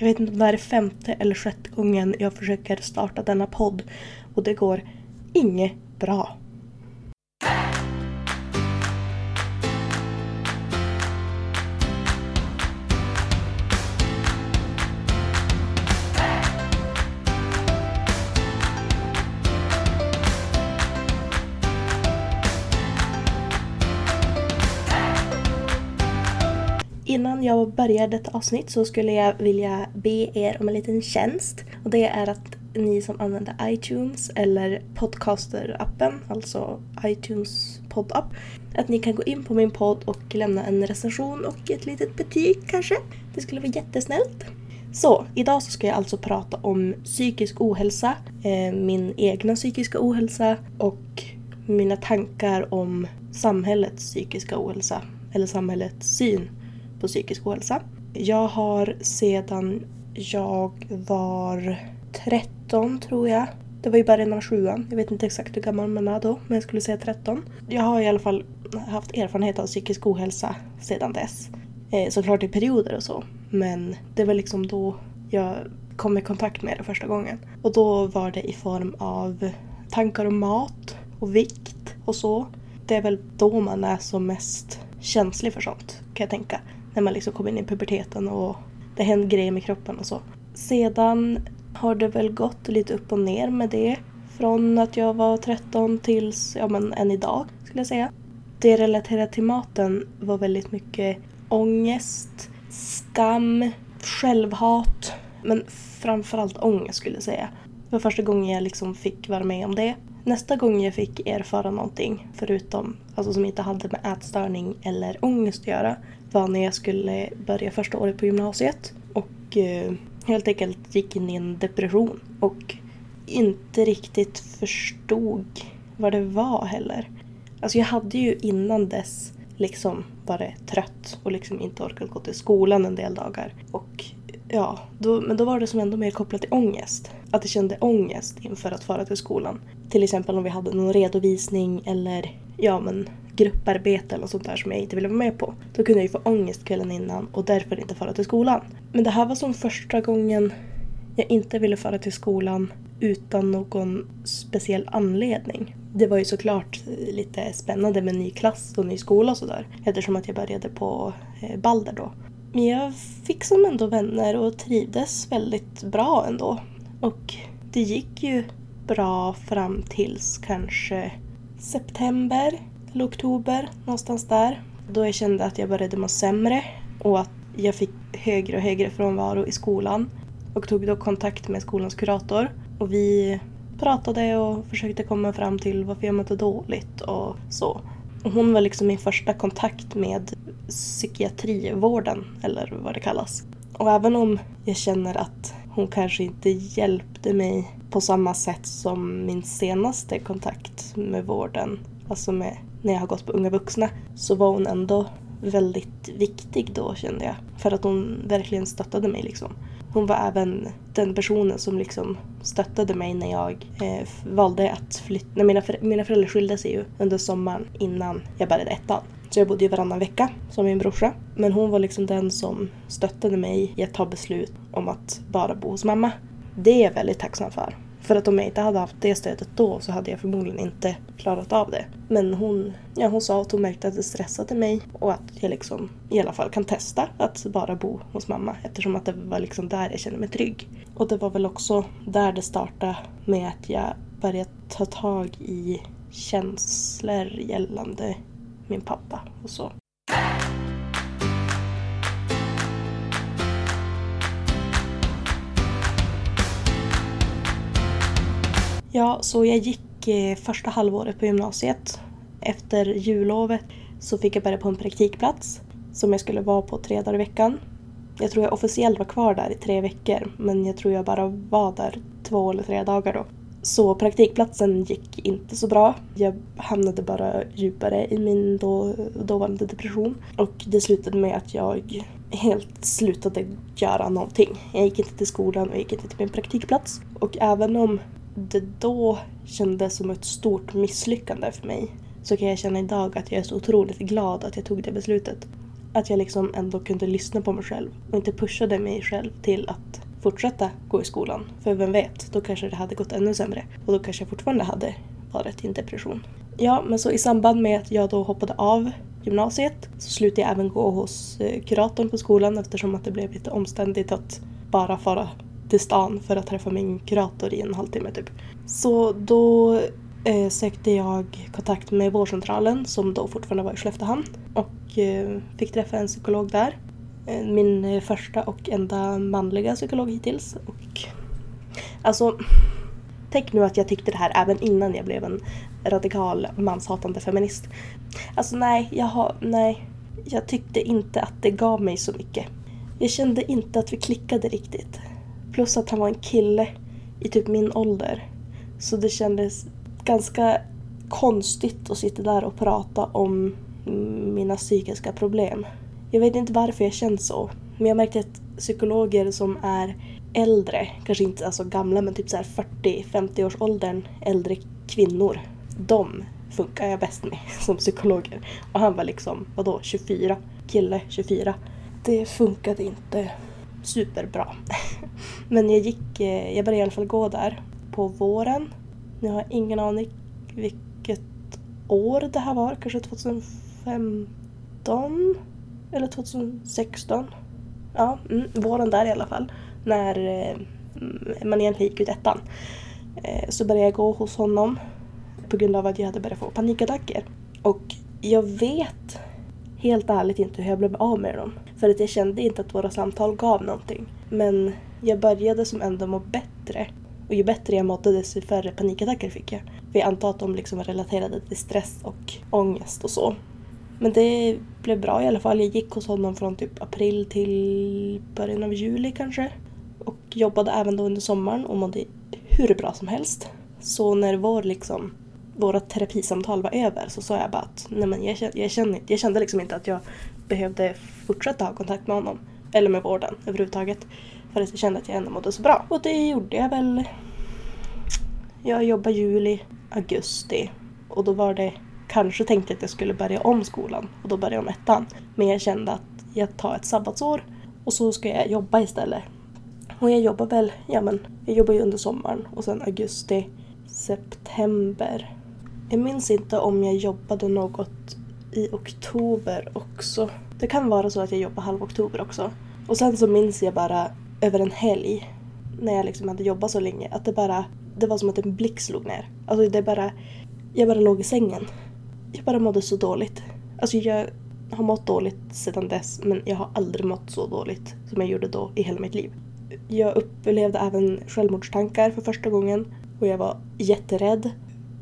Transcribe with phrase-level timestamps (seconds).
[0.00, 3.46] Jag vet inte om det här är femte eller sjätte gången jag försöker starta denna
[3.46, 3.82] podd
[4.34, 4.82] och det går
[5.32, 6.36] inget bra.
[27.10, 31.64] Innan jag börjar detta avsnitt så skulle jag vilja be er om en liten tjänst.
[31.84, 38.24] Och det är att ni som använder iTunes eller Podcaster-appen, alltså iTunes poddapp,
[38.74, 42.16] att ni kan gå in på min podd och lämna en recension och ett litet
[42.16, 42.94] betyg kanske.
[43.34, 44.44] Det skulle vara jättesnällt.
[44.92, 50.56] Så, idag så ska jag alltså prata om psykisk ohälsa, eh, min egna psykiska ohälsa
[50.78, 51.24] och
[51.66, 55.02] mina tankar om samhällets psykiska ohälsa,
[55.32, 56.50] eller samhällets syn
[57.00, 57.82] på psykisk ohälsa.
[58.12, 60.72] Jag har sedan jag
[61.06, 61.76] var
[62.12, 63.46] 13 tror jag.
[63.82, 64.86] Det var i början av sjuan.
[64.90, 67.44] Jag vet inte exakt hur gammal man är då, men jag skulle säga 13.
[67.68, 68.44] Jag har i alla fall
[68.88, 71.48] haft erfarenhet av psykisk ohälsa sedan dess.
[71.90, 74.96] Eh, såklart i perioder och så, men det var liksom då
[75.30, 75.54] jag
[75.96, 77.38] kom i kontakt med det första gången.
[77.62, 79.50] Och då var det i form av
[79.90, 82.46] tankar om mat och vikt och så.
[82.86, 86.60] Det är väl då man är som mest känslig för sånt, kan jag tänka
[86.94, 88.56] när man liksom kom in i puberteten och
[88.96, 90.20] det hände grejer med kroppen och så.
[90.54, 91.38] Sedan
[91.74, 93.96] har det väl gått lite upp och ner med det.
[94.36, 98.12] Från att jag var 13 tills, ja men än idag skulle jag säga.
[98.58, 101.16] Det relaterat till maten var väldigt mycket
[101.48, 103.70] ångest, skam,
[104.02, 105.12] självhat.
[105.44, 105.64] Men
[106.00, 107.48] framförallt ångest skulle jag säga.
[107.64, 109.94] Det var första gången jag liksom fick vara med om det.
[110.24, 115.60] Nästa gång jag fick erfara någonting, förutom, alltså som inte hade med ätstörning eller ångest
[115.60, 115.96] att göra,
[116.32, 119.92] var när jag skulle börja första året på gymnasiet och eh,
[120.26, 122.76] helt enkelt gick in i en depression och
[123.26, 125.60] inte riktigt förstod
[125.96, 127.08] vad det var heller.
[127.60, 132.34] Alltså jag hade ju innan dess liksom varit trött och liksom inte orkat gå till
[132.34, 133.54] skolan en del dagar.
[133.70, 134.04] Och
[134.48, 137.10] ja, då, men då var det som ändå mer kopplat till ångest.
[137.30, 139.60] Att jag kände ångest inför att fara till skolan.
[139.90, 143.08] Till exempel om vi hade någon redovisning eller ja men
[143.40, 145.54] grupparbete eller sånt där som jag inte ville vara med på.
[145.74, 148.60] Då kunde jag ju få ångest kvällen innan och därför inte fara till skolan.
[148.92, 150.52] Men det här var som första gången
[151.16, 155.76] jag inte ville fara till skolan utan någon speciell anledning.
[155.94, 159.66] Det var ju såklart eh, lite spännande med ny klass och ny skola och sådär
[159.84, 161.12] eftersom att jag började på
[161.42, 162.12] eh, Balder då.
[162.52, 166.60] Men jag fick som ändå vänner och trivdes väldigt bra ändå.
[167.00, 167.34] Och
[167.72, 168.44] det gick ju
[168.86, 171.12] bra fram tills kanske
[171.58, 174.62] september eller oktober, någonstans där.
[174.92, 176.64] Då jag kände att jag började må sämre
[176.98, 180.10] och att jag fick högre och högre frånvaro i skolan.
[180.54, 182.50] Och tog då kontakt med skolans kurator.
[182.78, 183.40] Och vi
[183.78, 187.80] pratade och försökte komma fram till varför jag mådde dåligt och så.
[188.24, 190.30] Och hon var liksom min första kontakt med
[190.68, 193.42] psykiatrivården, eller vad det kallas.
[193.72, 199.26] Och även om jag känner att hon kanske inte hjälpte mig på samma sätt som
[199.26, 201.78] min senaste kontakt med vården,
[202.08, 205.06] alltså med när jag har gått på Unga Vuxna, så var hon ändå
[205.42, 207.34] väldigt viktig då kände jag.
[207.58, 209.52] För att hon verkligen stöttade mig liksom.
[209.92, 215.28] Hon var även den personen som liksom stöttade mig när jag eh, valde att flytta.
[215.34, 219.02] När mina, för mina föräldrar skilde sig ju under sommaren innan jag började ettan.
[219.30, 221.12] Så jag bodde ju varannan vecka som min brorsa.
[221.36, 225.54] Men hon var liksom den som stöttade mig i att ta beslut om att bara
[225.54, 226.10] bo hos mamma.
[226.56, 227.76] Det är jag väldigt tacksam för.
[228.10, 230.96] För att om jag inte hade haft det stödet då så hade jag förmodligen inte
[231.18, 231.84] klarat av det.
[232.08, 235.50] Men hon, ja, hon sa att hon märkte att det stressade mig och att jag
[235.50, 239.38] liksom i alla fall kan testa att bara bo hos mamma eftersom att det var
[239.38, 240.68] liksom där jag kände mig trygg.
[240.94, 245.80] Och det var väl också där det startade med att jag började ta tag i
[246.10, 248.16] känslor gällande
[248.68, 249.72] min pappa och så.
[258.92, 262.00] Ja, så jag gick eh, första halvåret på gymnasiet.
[262.40, 263.60] Efter jullovet
[264.00, 265.60] så fick jag börja på en praktikplats
[265.92, 267.60] som jag skulle vara på tre dagar i veckan.
[268.20, 271.26] Jag tror jag officiellt var kvar där i tre veckor men jag tror jag bara
[271.26, 273.26] var där två eller tre dagar då.
[273.62, 275.94] Så praktikplatsen gick inte så bra.
[276.14, 278.94] Jag hamnade bara djupare i min då,
[279.24, 280.14] dåvarande depression.
[280.36, 283.44] Och det slutade med att jag helt slutade
[283.76, 284.48] göra någonting.
[284.74, 287.00] Jag gick inte till skolan och gick inte till min praktikplats.
[287.20, 288.00] Och även om
[288.34, 291.88] det då kändes som ett stort misslyckande för mig
[292.22, 294.92] så kan jag känna idag att jag är så otroligt glad att jag tog det
[294.92, 295.46] beslutet.
[295.92, 299.68] Att jag liksom ändå kunde lyssna på mig själv och inte pushade mig själv till
[299.68, 301.44] att fortsätta gå i skolan.
[301.60, 303.64] För vem vet, då kanske det hade gått ännu sämre.
[303.86, 304.94] Och då kanske jag fortfarande hade
[305.32, 306.26] varit i en depression.
[306.56, 308.90] Ja, men så i samband med att jag då hoppade av
[309.22, 313.32] gymnasiet så slutade jag även gå hos eh, kuratorn på skolan eftersom att det blev
[313.32, 314.40] lite omständigt att
[314.70, 315.28] bara fara
[315.70, 318.30] till stan för att träffa min kurator i en halvtimme typ.
[318.66, 319.74] Så då
[320.24, 324.24] eh, sökte jag kontakt med vårdcentralen som då fortfarande var i Skelleftehamn
[324.54, 326.76] och eh, fick träffa en psykolog där.
[327.26, 330.56] Eh, min eh, första och enda manliga psykolog hittills.
[330.66, 331.00] Och,
[332.02, 332.38] alltså,
[333.30, 335.40] tänk nu att jag tyckte det här även innan jag blev en
[335.84, 337.68] radikal manshatande feminist.
[338.34, 339.86] Alltså nej, jag har, nej.
[340.24, 342.46] Jag tyckte inte att det gav mig så mycket.
[342.98, 345.00] Jag kände inte att vi klickade riktigt.
[345.52, 346.68] Plus att han var en kille
[347.20, 348.28] i typ min ålder.
[348.78, 349.66] Så det kändes
[350.04, 350.60] ganska
[351.08, 353.56] konstigt att sitta där och prata om
[354.34, 355.66] mina psykiska problem.
[356.10, 357.50] Jag vet inte varför jag känt så.
[357.76, 359.96] Men jag märkte att psykologer som är
[360.34, 364.56] äldre, kanske inte alltså gamla men typ 40-50 års åldern, äldre
[364.88, 365.40] kvinnor.
[365.78, 368.40] De funkar jag bäst med som psykologer.
[368.72, 370.36] Och han var liksom, vadå, 24?
[370.66, 371.54] Kille, 24.
[372.04, 373.30] Det funkade inte
[373.82, 374.48] superbra.
[375.48, 377.62] Men jag gick, eh, jag började i alla fall gå där
[377.92, 378.74] på våren.
[379.20, 380.08] Nu har jag ingen aning
[380.54, 381.20] vilket
[381.88, 385.34] år det här var, kanske 2015
[385.92, 387.24] eller 2016.
[387.94, 389.52] Ja, mm, våren där i alla fall.
[389.84, 390.56] När eh,
[391.44, 392.40] man egentligen gick ut ettan.
[393.22, 394.78] Eh, så började jag gå hos honom
[395.48, 397.24] på grund av att jag hade börjat få panikattacker.
[397.62, 397.82] Och
[398.20, 399.20] jag vet
[399.80, 401.52] helt ärligt inte hur jag blev av med dem.
[401.76, 404.06] För att jag kände inte att våra samtal gav någonting.
[404.30, 404.72] Men
[405.02, 406.86] jag började som ändå må bättre.
[407.28, 409.60] Och ju bättre jag mådde desto färre panikattacker fick jag.
[409.92, 413.34] För jag antar att de liksom var relaterade till stress och ångest och så.
[413.98, 415.60] Men det blev bra i alla fall.
[415.60, 419.52] Jag gick hos honom från typ april till början av juli kanske.
[419.98, 422.04] Och jobbade även då under sommaren och mådde
[422.48, 423.50] hur bra som helst.
[423.80, 425.12] Så när vår liksom
[425.60, 429.18] våra terapisamtal var över så sa jag bara att nej men jag, jag, kände, jag
[429.18, 430.00] kände liksom inte att jag
[430.48, 430.94] behövde
[431.26, 432.38] fortsätta ha kontakt med honom.
[432.72, 434.06] Eller med vården överhuvudtaget.
[434.52, 435.86] För att jag kände att jag ändå mådde så bra.
[435.88, 437.04] Och det gjorde jag väl.
[438.62, 440.70] Jag jobbade juli, augusti.
[441.08, 441.72] Och då var det
[442.08, 444.08] kanske tänkte att jag skulle börja om skolan.
[444.22, 445.06] Och då började jag om ettan.
[445.34, 447.44] Men jag kände att jag tar ett sabbatsår
[447.84, 449.22] och så ska jag jobba istället.
[449.98, 453.48] Och jag jobbar väl, ja men, jag jobbar ju under sommaren och sen augusti,
[453.86, 455.39] september
[455.90, 458.16] jag minns inte om jag jobbade något
[458.52, 460.30] i oktober också.
[460.58, 462.50] Det kan vara så att jag jobbade halv oktober också.
[462.86, 464.10] Och sen så minns jag bara
[464.40, 465.34] över en helg
[465.80, 467.64] när jag liksom hade jobbat så länge att det bara,
[467.96, 469.28] det var som att en blick slog ner.
[469.46, 470.10] Alltså det bara,
[470.74, 471.66] jag bara låg i sängen.
[472.32, 473.42] Jag bara mådde så dåligt.
[473.78, 474.26] Alltså jag
[474.70, 478.48] har mått dåligt sedan dess men jag har aldrig mått så dåligt som jag gjorde
[478.48, 479.32] då i hela mitt liv.
[479.88, 482.86] Jag upplevde även självmordstankar för första gången
[483.20, 484.50] och jag var jätterädd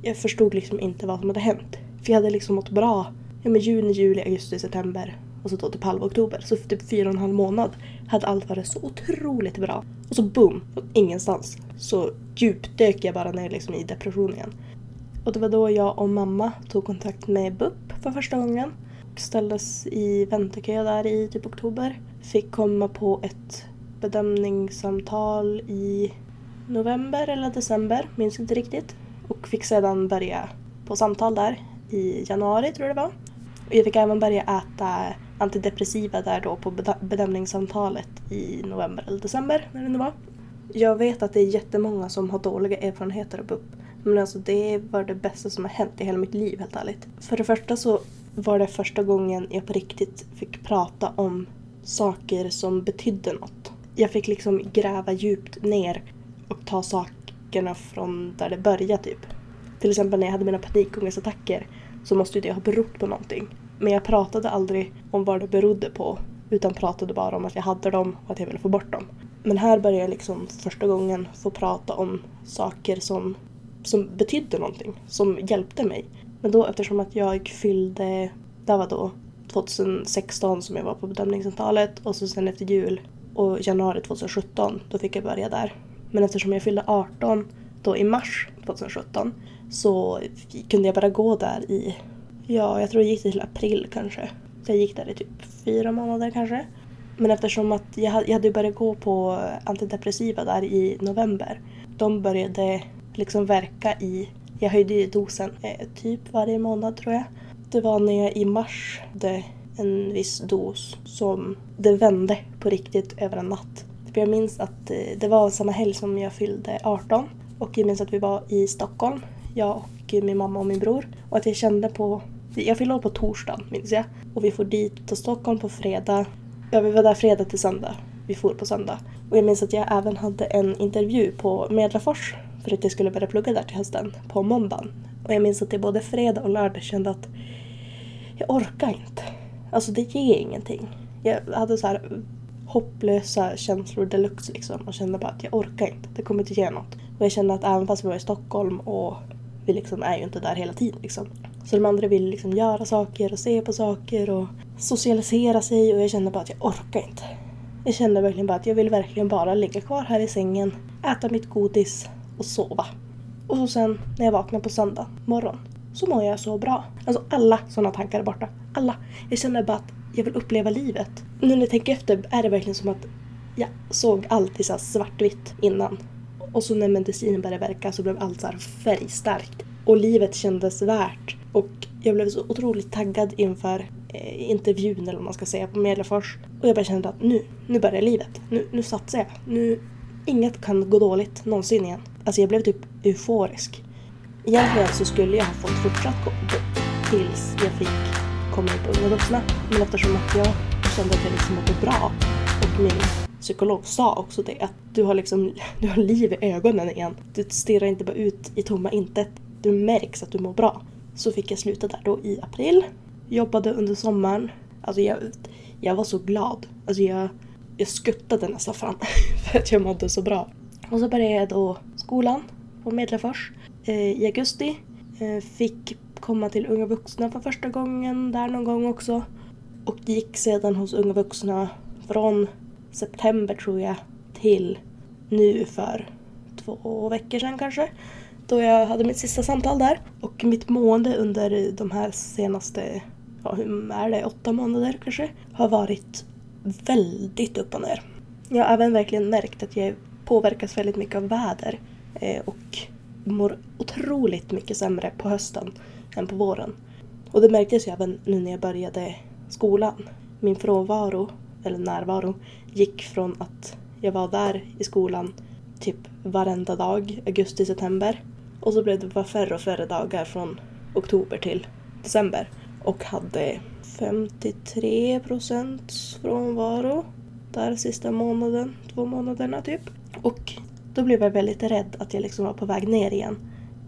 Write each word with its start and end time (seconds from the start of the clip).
jag 0.09 0.17
förstod 0.17 0.55
liksom 0.55 0.81
inte 0.81 1.07
vad 1.07 1.21
som 1.21 1.29
hade 1.29 1.41
hänt. 1.41 1.77
För 2.03 2.13
jag 2.13 2.15
hade 2.15 2.31
liksom 2.31 2.55
mått 2.55 2.71
bra 2.71 3.13
ja, 3.43 3.51
men 3.51 3.61
juni, 3.61 3.93
juli, 3.93 4.21
augusti, 4.21 4.59
september 4.59 5.17
och 5.43 5.51
så 5.51 5.57
då 5.57 5.71
typ 5.71 5.85
halv 5.85 6.03
oktober. 6.03 6.41
Så 6.45 6.57
för 6.57 6.69
typ 6.69 6.89
fyra 6.89 7.09
och 7.09 7.15
en 7.15 7.21
halv 7.21 7.35
månad 7.35 7.71
hade 8.09 8.27
allt 8.27 8.49
varit 8.49 8.67
så 8.67 8.79
otroligt 8.83 9.59
bra. 9.59 9.85
Och 10.09 10.17
så 10.17 10.23
boom, 10.23 10.63
från 10.75 10.91
ingenstans 10.93 11.57
så 11.79 12.11
djupdök 12.37 13.05
jag 13.05 13.15
bara 13.15 13.33
ner 13.33 13.51
liksom 13.51 13.75
i 13.75 13.85
depression 13.85 14.35
igen. 14.35 14.55
Och 15.25 15.33
det 15.33 15.41
var 15.41 15.49
då 15.49 15.71
jag 15.71 15.99
och 15.99 16.09
mamma 16.09 16.53
tog 16.69 16.85
kontakt 16.85 17.29
med 17.29 17.55
BUP 17.55 17.93
för 18.03 18.11
första 18.11 18.37
gången. 18.37 18.73
Ställdes 19.17 19.87
i 19.87 20.25
väntekö 20.25 20.83
där 20.83 21.07
i 21.07 21.29
typ 21.29 21.47
oktober. 21.47 22.01
Fick 22.23 22.51
komma 22.51 22.89
på 22.89 23.21
ett 23.23 23.65
bedömningssamtal 24.01 25.61
i 25.61 26.13
november 26.69 27.29
eller 27.29 27.51
december, 27.51 28.09
minns 28.17 28.41
inte 28.41 28.55
riktigt. 28.55 28.97
Och 29.29 29.49
fick 29.49 29.65
sedan 29.65 30.09
börja 30.09 30.49
på 30.87 30.97
samtal 30.97 31.35
där 31.35 31.63
i 31.91 32.25
januari 32.29 32.73
tror 32.73 32.89
jag 32.89 32.97
det 32.97 33.01
var. 33.03 33.11
Och 33.69 33.75
jag 33.75 33.85
fick 33.85 33.97
även 33.97 34.21
börja 34.21 34.43
äta 34.43 35.15
antidepressiva 35.39 36.23
där 36.23 36.41
då 36.41 36.57
på 36.57 36.73
bedömningssamtalet 37.01 38.09
i 38.31 38.63
november 38.63 39.05
eller 39.07 39.21
december 39.21 39.69
när 39.73 39.83
det 39.83 39.89
nu 39.89 39.99
var. 39.99 40.13
Jag 40.73 40.97
vet 40.97 41.23
att 41.23 41.33
det 41.33 41.41
är 41.41 41.47
jättemånga 41.47 42.09
som 42.09 42.31
har 42.31 42.39
dåliga 42.39 42.79
erfarenheter 42.79 43.39
av 43.39 43.47
BUP. 43.47 43.63
Men 44.03 44.19
alltså 44.19 44.39
det 44.39 44.79
var 44.91 45.05
det 45.05 45.15
bästa 45.15 45.51
som 45.51 45.65
har 45.65 45.71
hänt 45.71 45.93
i 45.99 46.05
hela 46.05 46.19
mitt 46.19 46.35
liv 46.35 46.59
helt 46.59 46.77
ärligt. 46.77 47.09
För 47.21 47.37
det 47.37 47.45
första 47.45 47.77
så 47.77 48.01
var 48.35 48.59
det 48.59 48.67
första 48.67 49.03
gången 49.03 49.47
jag 49.51 49.67
på 49.67 49.73
riktigt 49.73 50.27
fick 50.37 50.65
prata 50.65 51.13
om 51.17 51.47
saker 51.83 52.49
som 52.51 52.83
betydde 52.83 53.33
något. 53.33 53.73
Jag 53.95 54.11
fick 54.11 54.29
liksom 54.29 54.63
gräva 54.73 55.13
djupt 55.13 55.63
ner 55.63 56.03
och 56.49 56.59
ta 56.65 56.83
saker 56.83 57.18
sakerna 57.49 57.75
från 57.75 58.35
där 58.37 58.51
det 58.51 58.59
började 58.59 59.03
typ. 59.03 59.27
Till 59.81 59.91
exempel 59.91 60.21
när 60.21 60.27
jag 60.27 60.33
hade 60.33 60.45
mina 60.45 60.59
panikångestattacker 60.59 61.67
så 62.05 62.15
måste 62.15 62.41
det 62.41 62.53
ha 62.53 62.61
berott 62.61 62.99
på 62.99 63.07
någonting. 63.07 63.49
Men 63.79 63.93
jag 63.93 64.05
pratade 64.05 64.51
aldrig 64.51 64.93
om 65.11 65.25
vad 65.25 65.41
det 65.41 65.49
berodde 65.49 65.91
på 65.91 66.19
utan 66.51 66.75
pratade 66.75 67.15
bara 67.15 67.37
om 67.37 67.45
att 67.45 67.55
jag 67.55 67.63
hade 67.63 67.91
dem 67.91 68.17
och 68.27 68.33
att 68.33 68.41
jag 68.41 68.47
ville 68.47 68.59
få 68.59 68.69
bort 68.69 68.93
dem. 68.93 69.05
Men 69.43 69.59
här 69.59 69.79
började 69.79 70.03
jag 70.03 70.11
liksom 70.11 70.47
första 70.47 70.87
gången 70.87 71.29
få 71.35 71.51
prata 71.51 71.95
om 71.95 72.23
saker 72.45 73.01
som, 73.01 73.35
som 73.83 74.17
betydde 74.17 74.59
någonting, 74.59 75.01
som 75.07 75.39
hjälpte 75.43 75.85
mig. 75.85 76.05
Men 76.41 76.51
då 76.51 76.67
eftersom 76.67 77.01
att 77.01 77.17
jag 77.17 77.49
fyllde, 77.49 78.31
det 78.65 78.77
var 78.77 78.89
då 78.89 79.11
2016 79.53 80.63
som 80.63 80.77
jag 80.77 80.85
var 80.85 80.95
på 80.95 81.07
bedömningscentralet 81.07 82.01
och 82.03 82.17
så 82.17 82.29
sen 82.29 82.49
efter 82.49 82.65
jul 82.65 83.01
och 83.35 83.61
januari 83.61 84.01
2017 84.01 84.81
då 84.91 84.99
fick 84.99 85.17
jag 85.17 85.25
börja 85.25 85.49
där. 85.49 85.75
Men 86.11 86.25
eftersom 86.25 86.53
jag 86.53 86.63
fyllde 86.63 86.83
18 86.87 87.49
då 87.83 87.97
i 87.97 88.05
mars 88.05 88.49
2017 88.67 89.35
så 89.71 90.21
kunde 90.69 90.89
jag 90.89 90.95
bara 90.95 91.09
gå 91.09 91.37
där 91.37 91.71
i, 91.71 91.97
ja 92.47 92.81
jag 92.81 92.91
tror 92.91 93.03
det 93.03 93.09
gick 93.09 93.23
till 93.23 93.41
april 93.41 93.87
kanske. 93.93 94.31
Så 94.67 94.73
jag 94.73 94.79
gick 94.79 94.97
där 94.97 95.09
i 95.09 95.15
typ 95.15 95.43
fyra 95.65 95.93
månader 95.93 96.31
kanske. 96.31 96.67
Men 97.17 97.31
eftersom 97.31 97.73
att 97.73 97.97
jag 97.97 98.11
hade, 98.11 98.27
jag 98.27 98.33
hade 98.33 98.51
börjat 98.51 98.75
gå 98.75 98.95
på 98.95 99.39
antidepressiva 99.65 100.45
där 100.45 100.65
i 100.65 100.99
november. 101.01 101.61
De 101.97 102.23
började 102.23 102.83
liksom 103.15 103.47
verka 103.47 103.93
i, 104.01 104.29
jag 104.59 104.71
höjde 104.71 104.95
ju 104.95 105.07
dosen 105.07 105.51
eh, 105.63 105.87
typ 105.95 106.33
varje 106.33 106.59
månad 106.59 106.97
tror 106.97 107.15
jag. 107.15 107.25
Det 107.71 107.81
var 107.81 108.01
när 108.01 108.25
jag 108.25 108.37
i 108.37 108.45
mars 108.45 109.01
hade 109.13 109.45
en 109.77 110.13
viss 110.13 110.39
dos 110.39 110.97
som 111.05 111.57
det 111.77 111.97
vände 111.97 112.39
på 112.61 112.71
riktigt 112.71 113.23
över 113.23 113.37
en 113.37 113.49
natt. 113.49 113.85
Jag 114.19 114.29
minns 114.29 114.61
att 114.61 114.91
eh, 114.91 114.97
det 115.17 115.29
var 115.29 115.51
samma 115.51 115.73
helg 115.73 115.95
som 115.95 116.19
jag 116.19 116.33
fyllde 116.33 116.79
18 116.85 117.29
och 117.59 117.79
jag 117.79 117.87
minns 117.87 118.01
att 118.01 118.13
vi 118.13 118.19
var 118.19 118.43
i 118.49 118.67
Stockholm, 118.67 119.21
jag 119.55 119.77
och 119.77 120.15
eh, 120.15 120.23
min 120.23 120.37
mamma 120.37 120.59
och 120.59 120.67
min 120.67 120.79
bror. 120.79 121.09
Och 121.31 121.37
att 121.37 121.47
jag 121.47 121.57
kände 121.57 121.89
på, 121.89 122.23
jag 122.55 122.79
fyllde 122.79 122.95
år 122.95 122.99
på 122.99 123.11
torsdagen 123.11 123.67
minns 123.71 123.93
jag. 123.93 124.05
Och 124.35 124.45
vi 124.45 124.51
får 124.51 124.65
dit 124.65 125.09
till 125.09 125.17
Stockholm 125.17 125.59
på 125.59 125.69
fredag. 125.69 126.27
Ja, 126.73 126.81
vi 126.81 126.91
var 126.91 127.03
där 127.03 127.15
fredag 127.15 127.45
till 127.45 127.59
söndag. 127.59 127.95
Vi 128.27 128.35
for 128.35 128.55
på 128.55 128.67
söndag. 128.67 128.99
Och 129.31 129.37
jag 129.37 129.45
minns 129.45 129.63
att 129.63 129.73
jag 129.73 129.87
även 129.91 130.17
hade 130.17 130.45
en 130.45 130.81
intervju 130.81 131.33
på 131.33 131.67
Medlafors 131.71 132.35
för 132.65 132.75
att 132.75 132.85
jag 132.85 132.93
skulle 132.93 133.11
börja 133.11 133.27
plugga 133.27 133.53
där 133.53 133.63
till 133.63 133.77
hösten 133.77 134.13
på 134.29 134.43
måndagen. 134.43 134.93
Och 135.25 135.35
jag 135.35 135.43
minns 135.43 135.63
att 135.63 135.73
jag 135.73 135.83
både 135.83 136.01
fredag 136.01 136.41
och 136.43 136.51
lördag 136.51 136.83
kände 136.83 137.11
att 137.11 137.29
jag 138.37 138.51
orkar 138.51 138.89
inte. 138.89 139.23
Alltså 139.73 139.93
det 139.93 140.15
ger 140.15 140.37
ingenting. 140.37 140.89
Jag 141.23 141.41
hade 141.55 141.79
så 141.79 141.87
här 141.87 142.23
hopplösa 142.69 143.57
känslor 143.57 144.07
deluxe 144.07 144.53
liksom 144.53 144.81
och 144.87 144.95
kände 144.95 145.19
bara 145.19 145.29
att 145.29 145.43
jag 145.43 145.55
orkar 145.55 145.87
inte. 145.87 146.09
Det 146.15 146.23
kommer 146.23 146.43
inte 146.43 146.55
ge 146.55 146.71
något. 146.71 146.95
Och 147.19 147.25
jag 147.25 147.33
kände 147.33 147.55
att 147.55 147.65
även 147.65 147.87
fast 147.87 148.05
vi 148.05 148.09
var 148.09 148.17
i 148.17 148.21
Stockholm 148.21 148.81
och 148.81 149.17
vi 149.67 149.73
liksom 149.73 150.03
är 150.03 150.17
ju 150.17 150.25
inte 150.25 150.41
där 150.41 150.55
hela 150.55 150.73
tiden 150.73 151.01
liksom. 151.03 151.27
Så 151.65 151.77
de 151.77 151.87
andra 151.87 152.09
ville 152.09 152.31
liksom 152.31 152.53
göra 152.53 152.85
saker 152.85 153.33
och 153.33 153.39
se 153.39 153.61
på 153.61 153.73
saker 153.73 154.31
och 154.31 154.47
socialisera 154.79 155.63
sig 155.63 155.95
och 155.95 156.03
jag 156.03 156.11
kände 156.11 156.31
bara 156.31 156.41
att 156.41 156.51
jag 156.51 156.65
orkar 156.65 157.09
inte. 157.09 157.23
Jag 157.85 157.95
kände 157.95 158.21
verkligen 158.21 158.47
bara 158.47 158.57
att 158.57 158.67
jag 158.67 158.75
vill 158.75 158.91
verkligen 158.91 159.29
bara 159.29 159.55
ligga 159.55 159.81
kvar 159.81 160.03
här 160.03 160.21
i 160.21 160.29
sängen, 160.29 160.73
äta 161.05 161.29
mitt 161.29 161.49
godis 161.49 162.09
och 162.39 162.45
sova. 162.45 162.87
Och 163.47 163.57
så 163.57 163.67
sen 163.67 164.01
när 164.19 164.25
jag 164.25 164.33
vaknar 164.33 164.61
på 164.61 164.69
söndag 164.69 165.07
morgon 165.27 165.59
så 165.93 166.07
mår 166.07 166.25
jag 166.25 166.41
så 166.41 166.59
bra. 166.59 166.85
Alltså 167.07 167.23
alla 167.31 167.59
sådana 167.69 167.91
tankar 167.91 168.21
är 168.21 168.25
borta. 168.25 168.49
Alla. 168.75 168.95
Jag 169.31 169.39
känner 169.39 169.63
bara 169.63 169.77
att 169.77 169.93
jag 170.19 170.25
vill 170.25 170.37
uppleva 170.37 170.71
livet. 170.71 171.25
Nu 171.41 171.49
när 171.49 171.61
jag 171.61 171.71
tänker 171.71 171.93
efter 171.93 172.27
är 172.31 172.43
det 172.43 172.49
verkligen 172.49 172.75
som 172.75 172.89
att 172.89 173.07
jag 173.57 173.69
såg 173.91 174.27
allt 174.29 174.61
i 174.61 174.63
så 174.63 174.79
svartvitt 174.79 175.55
innan. 175.63 175.99
Och 176.53 176.65
så 176.65 176.75
när 176.75 176.89
medicinen 176.89 177.41
började 177.41 177.67
verka 177.67 177.93
så 177.93 178.03
blev 178.03 178.23
allt 178.23 178.41
så 178.41 178.47
här 178.47 178.59
färgstarkt. 178.59 179.65
Och 179.85 179.97
livet 179.97 180.35
kändes 180.35 180.83
värt. 180.83 181.37
Och 181.53 181.69
jag 182.03 182.15
blev 182.15 182.29
så 182.29 182.45
otroligt 182.49 182.93
taggad 182.93 183.35
inför 183.37 183.91
eh, 184.09 184.51
intervjun 184.51 185.03
eller 185.03 185.15
vad 185.15 185.25
man 185.25 185.35
ska 185.35 185.47
säga 185.47 185.67
på 185.67 185.79
Medelfors. 185.79 186.39
Och 186.63 186.69
jag 186.69 186.75
bara 186.77 186.85
kände 186.85 187.09
att 187.09 187.23
nu, 187.23 187.43
nu 187.67 187.81
börjar 187.81 188.03
livet. 188.03 188.41
Nu, 188.51 188.69
nu 188.73 188.83
satsar 188.83 189.19
jag. 189.19 189.29
Nu, 189.47 189.81
inget 190.27 190.61
kan 190.61 190.91
gå 190.91 190.99
dåligt 190.99 191.45
någonsin 191.45 191.85
igen. 191.85 192.01
Alltså 192.25 192.41
jag 192.41 192.49
blev 192.49 192.61
typ 192.61 193.05
euforisk. 193.05 193.85
Egentligen 194.45 194.89
så 194.89 195.05
skulle 195.05 195.37
jag 195.37 195.45
ha 195.45 195.53
fått 195.53 195.83
fortsatt 195.83 196.25
gå 196.25 196.31
tills 197.11 197.57
jag 197.65 197.73
fick 197.73 198.18
komma 198.55 198.69
in 198.73 198.79
på 198.85 199.01
Unga 199.01 199.09
Vuxna. 199.09 199.43
Men 199.71 199.83
eftersom 199.83 200.17
att 200.17 200.37
jag 200.37 200.47
kände 200.97 201.15
att 201.15 201.25
jag 201.25 201.33
liksom 201.33 201.55
mådde 201.55 201.75
bra 201.81 202.13
och 202.63 202.83
min 202.83 203.03
psykolog 203.41 203.87
sa 203.87 204.15
också 204.15 204.43
det 204.43 204.61
att 204.61 204.73
du 204.93 205.03
har 205.03 205.15
liksom 205.15 205.53
du 205.81 205.89
har 205.89 205.97
liv 205.97 206.33
i 206.33 206.37
ögonen 206.41 206.91
igen. 206.91 207.17
Du 207.35 207.45
stirrar 207.49 207.87
inte 207.87 208.05
bara 208.05 208.17
ut 208.17 208.53
i 208.55 208.63
tomma 208.63 208.91
intet. 208.91 209.29
Du 209.63 209.73
märks 209.73 210.23
att 210.23 210.33
du 210.33 210.39
mår 210.39 210.53
bra. 210.53 210.83
Så 211.15 211.33
fick 211.33 211.51
jag 211.51 211.59
sluta 211.59 211.89
där 211.89 212.01
då 212.05 212.19
i 212.23 212.41
april. 212.43 212.85
Jobbade 213.29 213.73
under 213.73 213.95
sommaren. 213.95 214.51
Alltså 214.83 215.01
jag, 215.01 215.19
jag 215.81 215.95
var 215.95 216.05
så 216.05 216.19
glad. 216.19 216.67
Alltså 216.87 217.03
jag, 217.03 217.29
jag 217.77 217.89
skuttade 217.89 218.49
nästan 218.49 218.75
fram 218.75 218.95
för 219.53 219.59
att 219.59 219.73
jag 219.73 219.83
mådde 219.83 220.09
så 220.09 220.23
bra. 220.23 220.49
Och 220.91 221.01
så 221.01 221.09
började 221.09 221.35
jag 221.35 221.49
då 221.49 221.77
skolan 221.97 222.43
på 222.85 222.91
Medlefors 222.91 223.53
eh, 223.85 224.23
i 224.23 224.27
augusti. 224.27 224.79
Eh, 225.21 225.43
fick 225.43 225.97
komma 226.21 226.49
till 226.49 226.67
Unga 226.67 226.87
Vuxna 226.87 227.31
för 227.31 227.41
första 227.41 227.69
gången 227.69 228.33
där 228.33 228.49
någon 228.49 228.65
gång 228.65 228.87
också. 228.87 229.23
Och 229.85 229.97
gick 230.05 230.37
sedan 230.37 230.77
hos 230.77 230.93
Unga 230.95 231.13
Vuxna 231.13 231.69
från 232.09 232.47
september 232.91 233.55
tror 233.55 233.81
jag 233.81 233.97
till 234.35 234.79
nu 235.29 235.65
för 235.65 236.09
två 236.65 237.09
veckor 237.09 237.39
sedan 237.39 237.59
kanske. 237.59 237.91
Då 238.47 238.61
jag 238.61 238.87
hade 238.87 239.05
mitt 239.05 239.17
sista 239.17 239.43
samtal 239.43 239.79
där. 239.79 240.01
Och 240.21 240.45
mitt 240.45 240.69
mående 240.69 241.17
under 241.17 241.73
de 241.73 241.91
här 241.91 242.11
senaste, 242.11 243.03
ja 243.45 243.55
hur 243.55 243.93
är 243.93 244.11
det, 244.11 244.25
åtta 244.25 244.53
månader 244.53 244.99
kanske, 245.05 245.31
har 245.53 245.69
varit 245.69 246.25
väldigt 246.63 247.59
upp 247.59 247.75
och 247.75 247.81
ner. 247.81 248.03
Jag 248.49 248.65
har 248.65 248.75
även 248.75 248.93
verkligen 248.93 249.31
märkt 249.31 249.63
att 249.63 249.77
jag 249.77 249.95
påverkas 250.25 250.79
väldigt 250.79 250.97
mycket 250.97 251.17
av 251.17 251.29
väder 251.29 251.81
eh, 252.15 252.43
och 252.45 252.79
mår 253.25 253.59
otroligt 253.79 254.53
mycket 254.53 254.77
sämre 254.77 255.13
på 255.19 255.29
hösten 255.29 255.73
än 256.17 256.27
på 256.27 256.37
våren. 256.37 256.75
Och 257.31 257.41
det 257.41 257.49
märktes 257.49 257.89
ju 257.89 257.93
även 257.93 258.21
nu 258.25 258.41
när 258.41 258.51
jag 258.51 258.61
började 258.61 259.15
skolan. 259.49 260.09
Min 260.41 260.57
frånvaro, 260.57 261.31
eller 261.65 261.79
närvaro, 261.79 262.35
gick 262.73 263.03
från 263.03 263.37
att 263.39 263.77
jag 264.01 264.13
var 264.13 264.29
där 264.29 264.65
i 264.79 264.85
skolan 264.85 265.35
typ 265.81 265.97
varenda 266.25 266.77
dag, 266.77 267.23
augusti, 267.27 267.65
september. 267.65 268.23
Och 268.61 268.73
så 268.73 268.83
blev 268.83 269.01
det 269.01 269.07
bara 269.07 269.25
färre 269.25 269.55
och 269.55 269.61
färre 269.61 269.87
dagar 269.87 270.25
från 270.25 270.61
oktober 270.95 271.39
till 271.39 271.67
december. 272.03 272.51
Och 272.85 273.05
hade 273.05 273.61
53 273.99 275.21
procents 275.21 276.19
frånvaro 276.23 277.05
där 277.53 277.77
sista 277.77 278.11
månaden, 278.11 278.77
två 278.95 279.07
månaderna 279.07 279.63
typ. 279.63 279.81
Och 280.23 280.53
då 280.95 281.03
blev 281.03 281.23
jag 281.23 281.31
väldigt 281.31 281.63
rädd 281.63 281.97
att 281.99 282.15
jag 282.15 282.21
liksom 282.21 282.45
var 282.45 282.53
på 282.53 282.67
väg 282.67 282.89
ner 282.89 283.11
igen. 283.13 283.37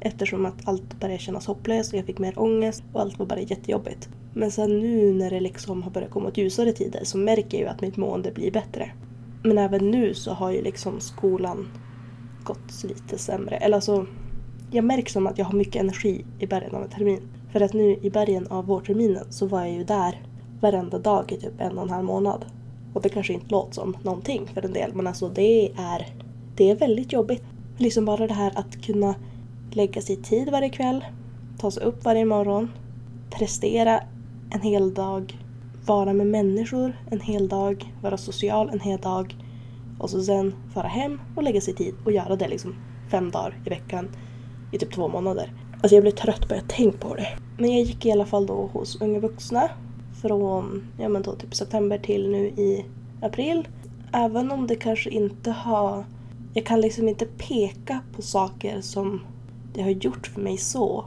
Eftersom 0.00 0.46
att 0.46 0.68
allt 0.68 1.00
började 1.00 1.22
kännas 1.22 1.46
hopplöst 1.46 1.92
och 1.92 1.98
jag 1.98 2.06
fick 2.06 2.18
mer 2.18 2.38
ångest 2.38 2.82
och 2.92 3.00
allt 3.00 3.18
var 3.18 3.26
bara 3.26 3.40
jättejobbigt. 3.40 4.08
Men 4.34 4.50
sen 4.50 4.80
nu 4.80 5.12
när 5.12 5.30
det 5.30 5.40
liksom 5.40 5.82
har 5.82 5.90
börjat 5.90 6.10
komma 6.10 6.28
åt 6.28 6.38
ljusare 6.38 6.72
tider 6.72 7.00
så 7.04 7.18
märker 7.18 7.58
jag 7.58 7.60
ju 7.60 7.66
att 7.66 7.80
mitt 7.80 7.96
mående 7.96 8.32
blir 8.32 8.50
bättre. 8.50 8.90
Men 9.42 9.58
även 9.58 9.90
nu 9.90 10.14
så 10.14 10.32
har 10.32 10.50
ju 10.50 10.62
liksom 10.62 11.00
skolan 11.00 11.68
gått 12.44 12.84
lite 12.84 13.18
sämre. 13.18 13.56
Eller 13.56 13.76
alltså, 13.76 14.06
jag 14.70 14.84
märker 14.84 15.12
som 15.12 15.26
att 15.26 15.38
jag 15.38 15.44
har 15.44 15.52
mycket 15.52 15.82
energi 15.82 16.24
i 16.38 16.46
början 16.46 16.74
av 16.74 16.82
en 16.82 16.88
termin. 16.88 17.20
För 17.52 17.60
att 17.60 17.72
nu 17.72 17.98
i 18.02 18.10
början 18.10 18.46
av 18.46 18.66
vårterminen 18.66 19.32
så 19.32 19.46
var 19.46 19.60
jag 19.60 19.72
ju 19.72 19.84
där 19.84 20.22
varenda 20.60 20.98
dag 20.98 21.32
i 21.32 21.36
typ 21.36 21.60
en 21.60 21.78
och 21.78 21.84
en 21.84 21.90
halv 21.90 22.04
månad. 22.04 22.44
Och 22.94 23.02
det 23.02 23.08
kanske 23.08 23.32
inte 23.32 23.50
låter 23.50 23.72
som 23.72 23.96
någonting 24.02 24.46
för 24.54 24.64
en 24.64 24.72
del 24.72 24.94
men 24.94 25.06
alltså 25.06 25.28
det 25.28 25.68
är, 25.68 26.06
det 26.56 26.70
är 26.70 26.76
väldigt 26.76 27.12
jobbigt. 27.12 27.44
Liksom 27.78 28.04
bara 28.04 28.26
det 28.26 28.34
här 28.34 28.52
att 28.54 28.82
kunna 28.82 29.14
lägga 29.76 30.00
sig 30.00 30.18
i 30.18 30.22
tid 30.22 30.50
varje 30.50 30.68
kväll, 30.68 31.04
ta 31.58 31.70
sig 31.70 31.82
upp 31.82 32.04
varje 32.04 32.24
morgon, 32.24 32.70
prestera 33.30 34.00
en 34.50 34.60
hel 34.60 34.94
dag, 34.94 35.38
vara 35.86 36.12
med 36.12 36.26
människor 36.26 36.96
en 37.10 37.20
hel 37.20 37.48
dag, 37.48 37.94
vara 38.02 38.16
social 38.16 38.70
en 38.70 38.80
hel 38.80 38.98
dag 38.98 39.36
och 39.98 40.10
så 40.10 40.22
sen 40.22 40.54
fara 40.74 40.88
hem 40.88 41.20
och 41.36 41.42
lägga 41.42 41.60
sig 41.60 41.74
i 41.74 41.76
tid 41.76 41.94
och 42.04 42.12
göra 42.12 42.36
det 42.36 42.48
liksom 42.48 42.74
fem 43.10 43.30
dagar 43.30 43.58
i 43.66 43.68
veckan 43.68 44.08
i 44.72 44.78
typ 44.78 44.94
två 44.94 45.08
månader. 45.08 45.52
Alltså 45.72 45.94
jag 45.94 46.02
blev 46.02 46.12
trött 46.12 46.48
bara 46.48 46.54
jag 46.54 46.68
tänkte 46.68 46.98
på 46.98 47.14
det. 47.14 47.28
Men 47.58 47.70
jag 47.70 47.82
gick 47.82 48.06
i 48.06 48.12
alla 48.12 48.26
fall 48.26 48.46
då 48.46 48.70
hos 48.72 49.00
Unga 49.00 49.18
Vuxna 49.18 49.68
från 50.22 50.86
ja 50.98 51.08
men 51.08 51.22
då 51.22 51.34
typ 51.34 51.54
september 51.54 51.98
till 51.98 52.30
nu 52.30 52.46
i 52.46 52.84
april. 53.22 53.68
Även 54.12 54.50
om 54.50 54.66
det 54.66 54.76
kanske 54.76 55.10
inte 55.10 55.50
har... 55.50 56.04
Jag 56.54 56.66
kan 56.66 56.80
liksom 56.80 57.08
inte 57.08 57.26
peka 57.26 58.00
på 58.16 58.22
saker 58.22 58.80
som 58.80 59.20
det 59.74 59.82
har 59.82 59.90
gjort 59.90 60.26
för 60.26 60.40
mig 60.40 60.56
så. 60.56 61.04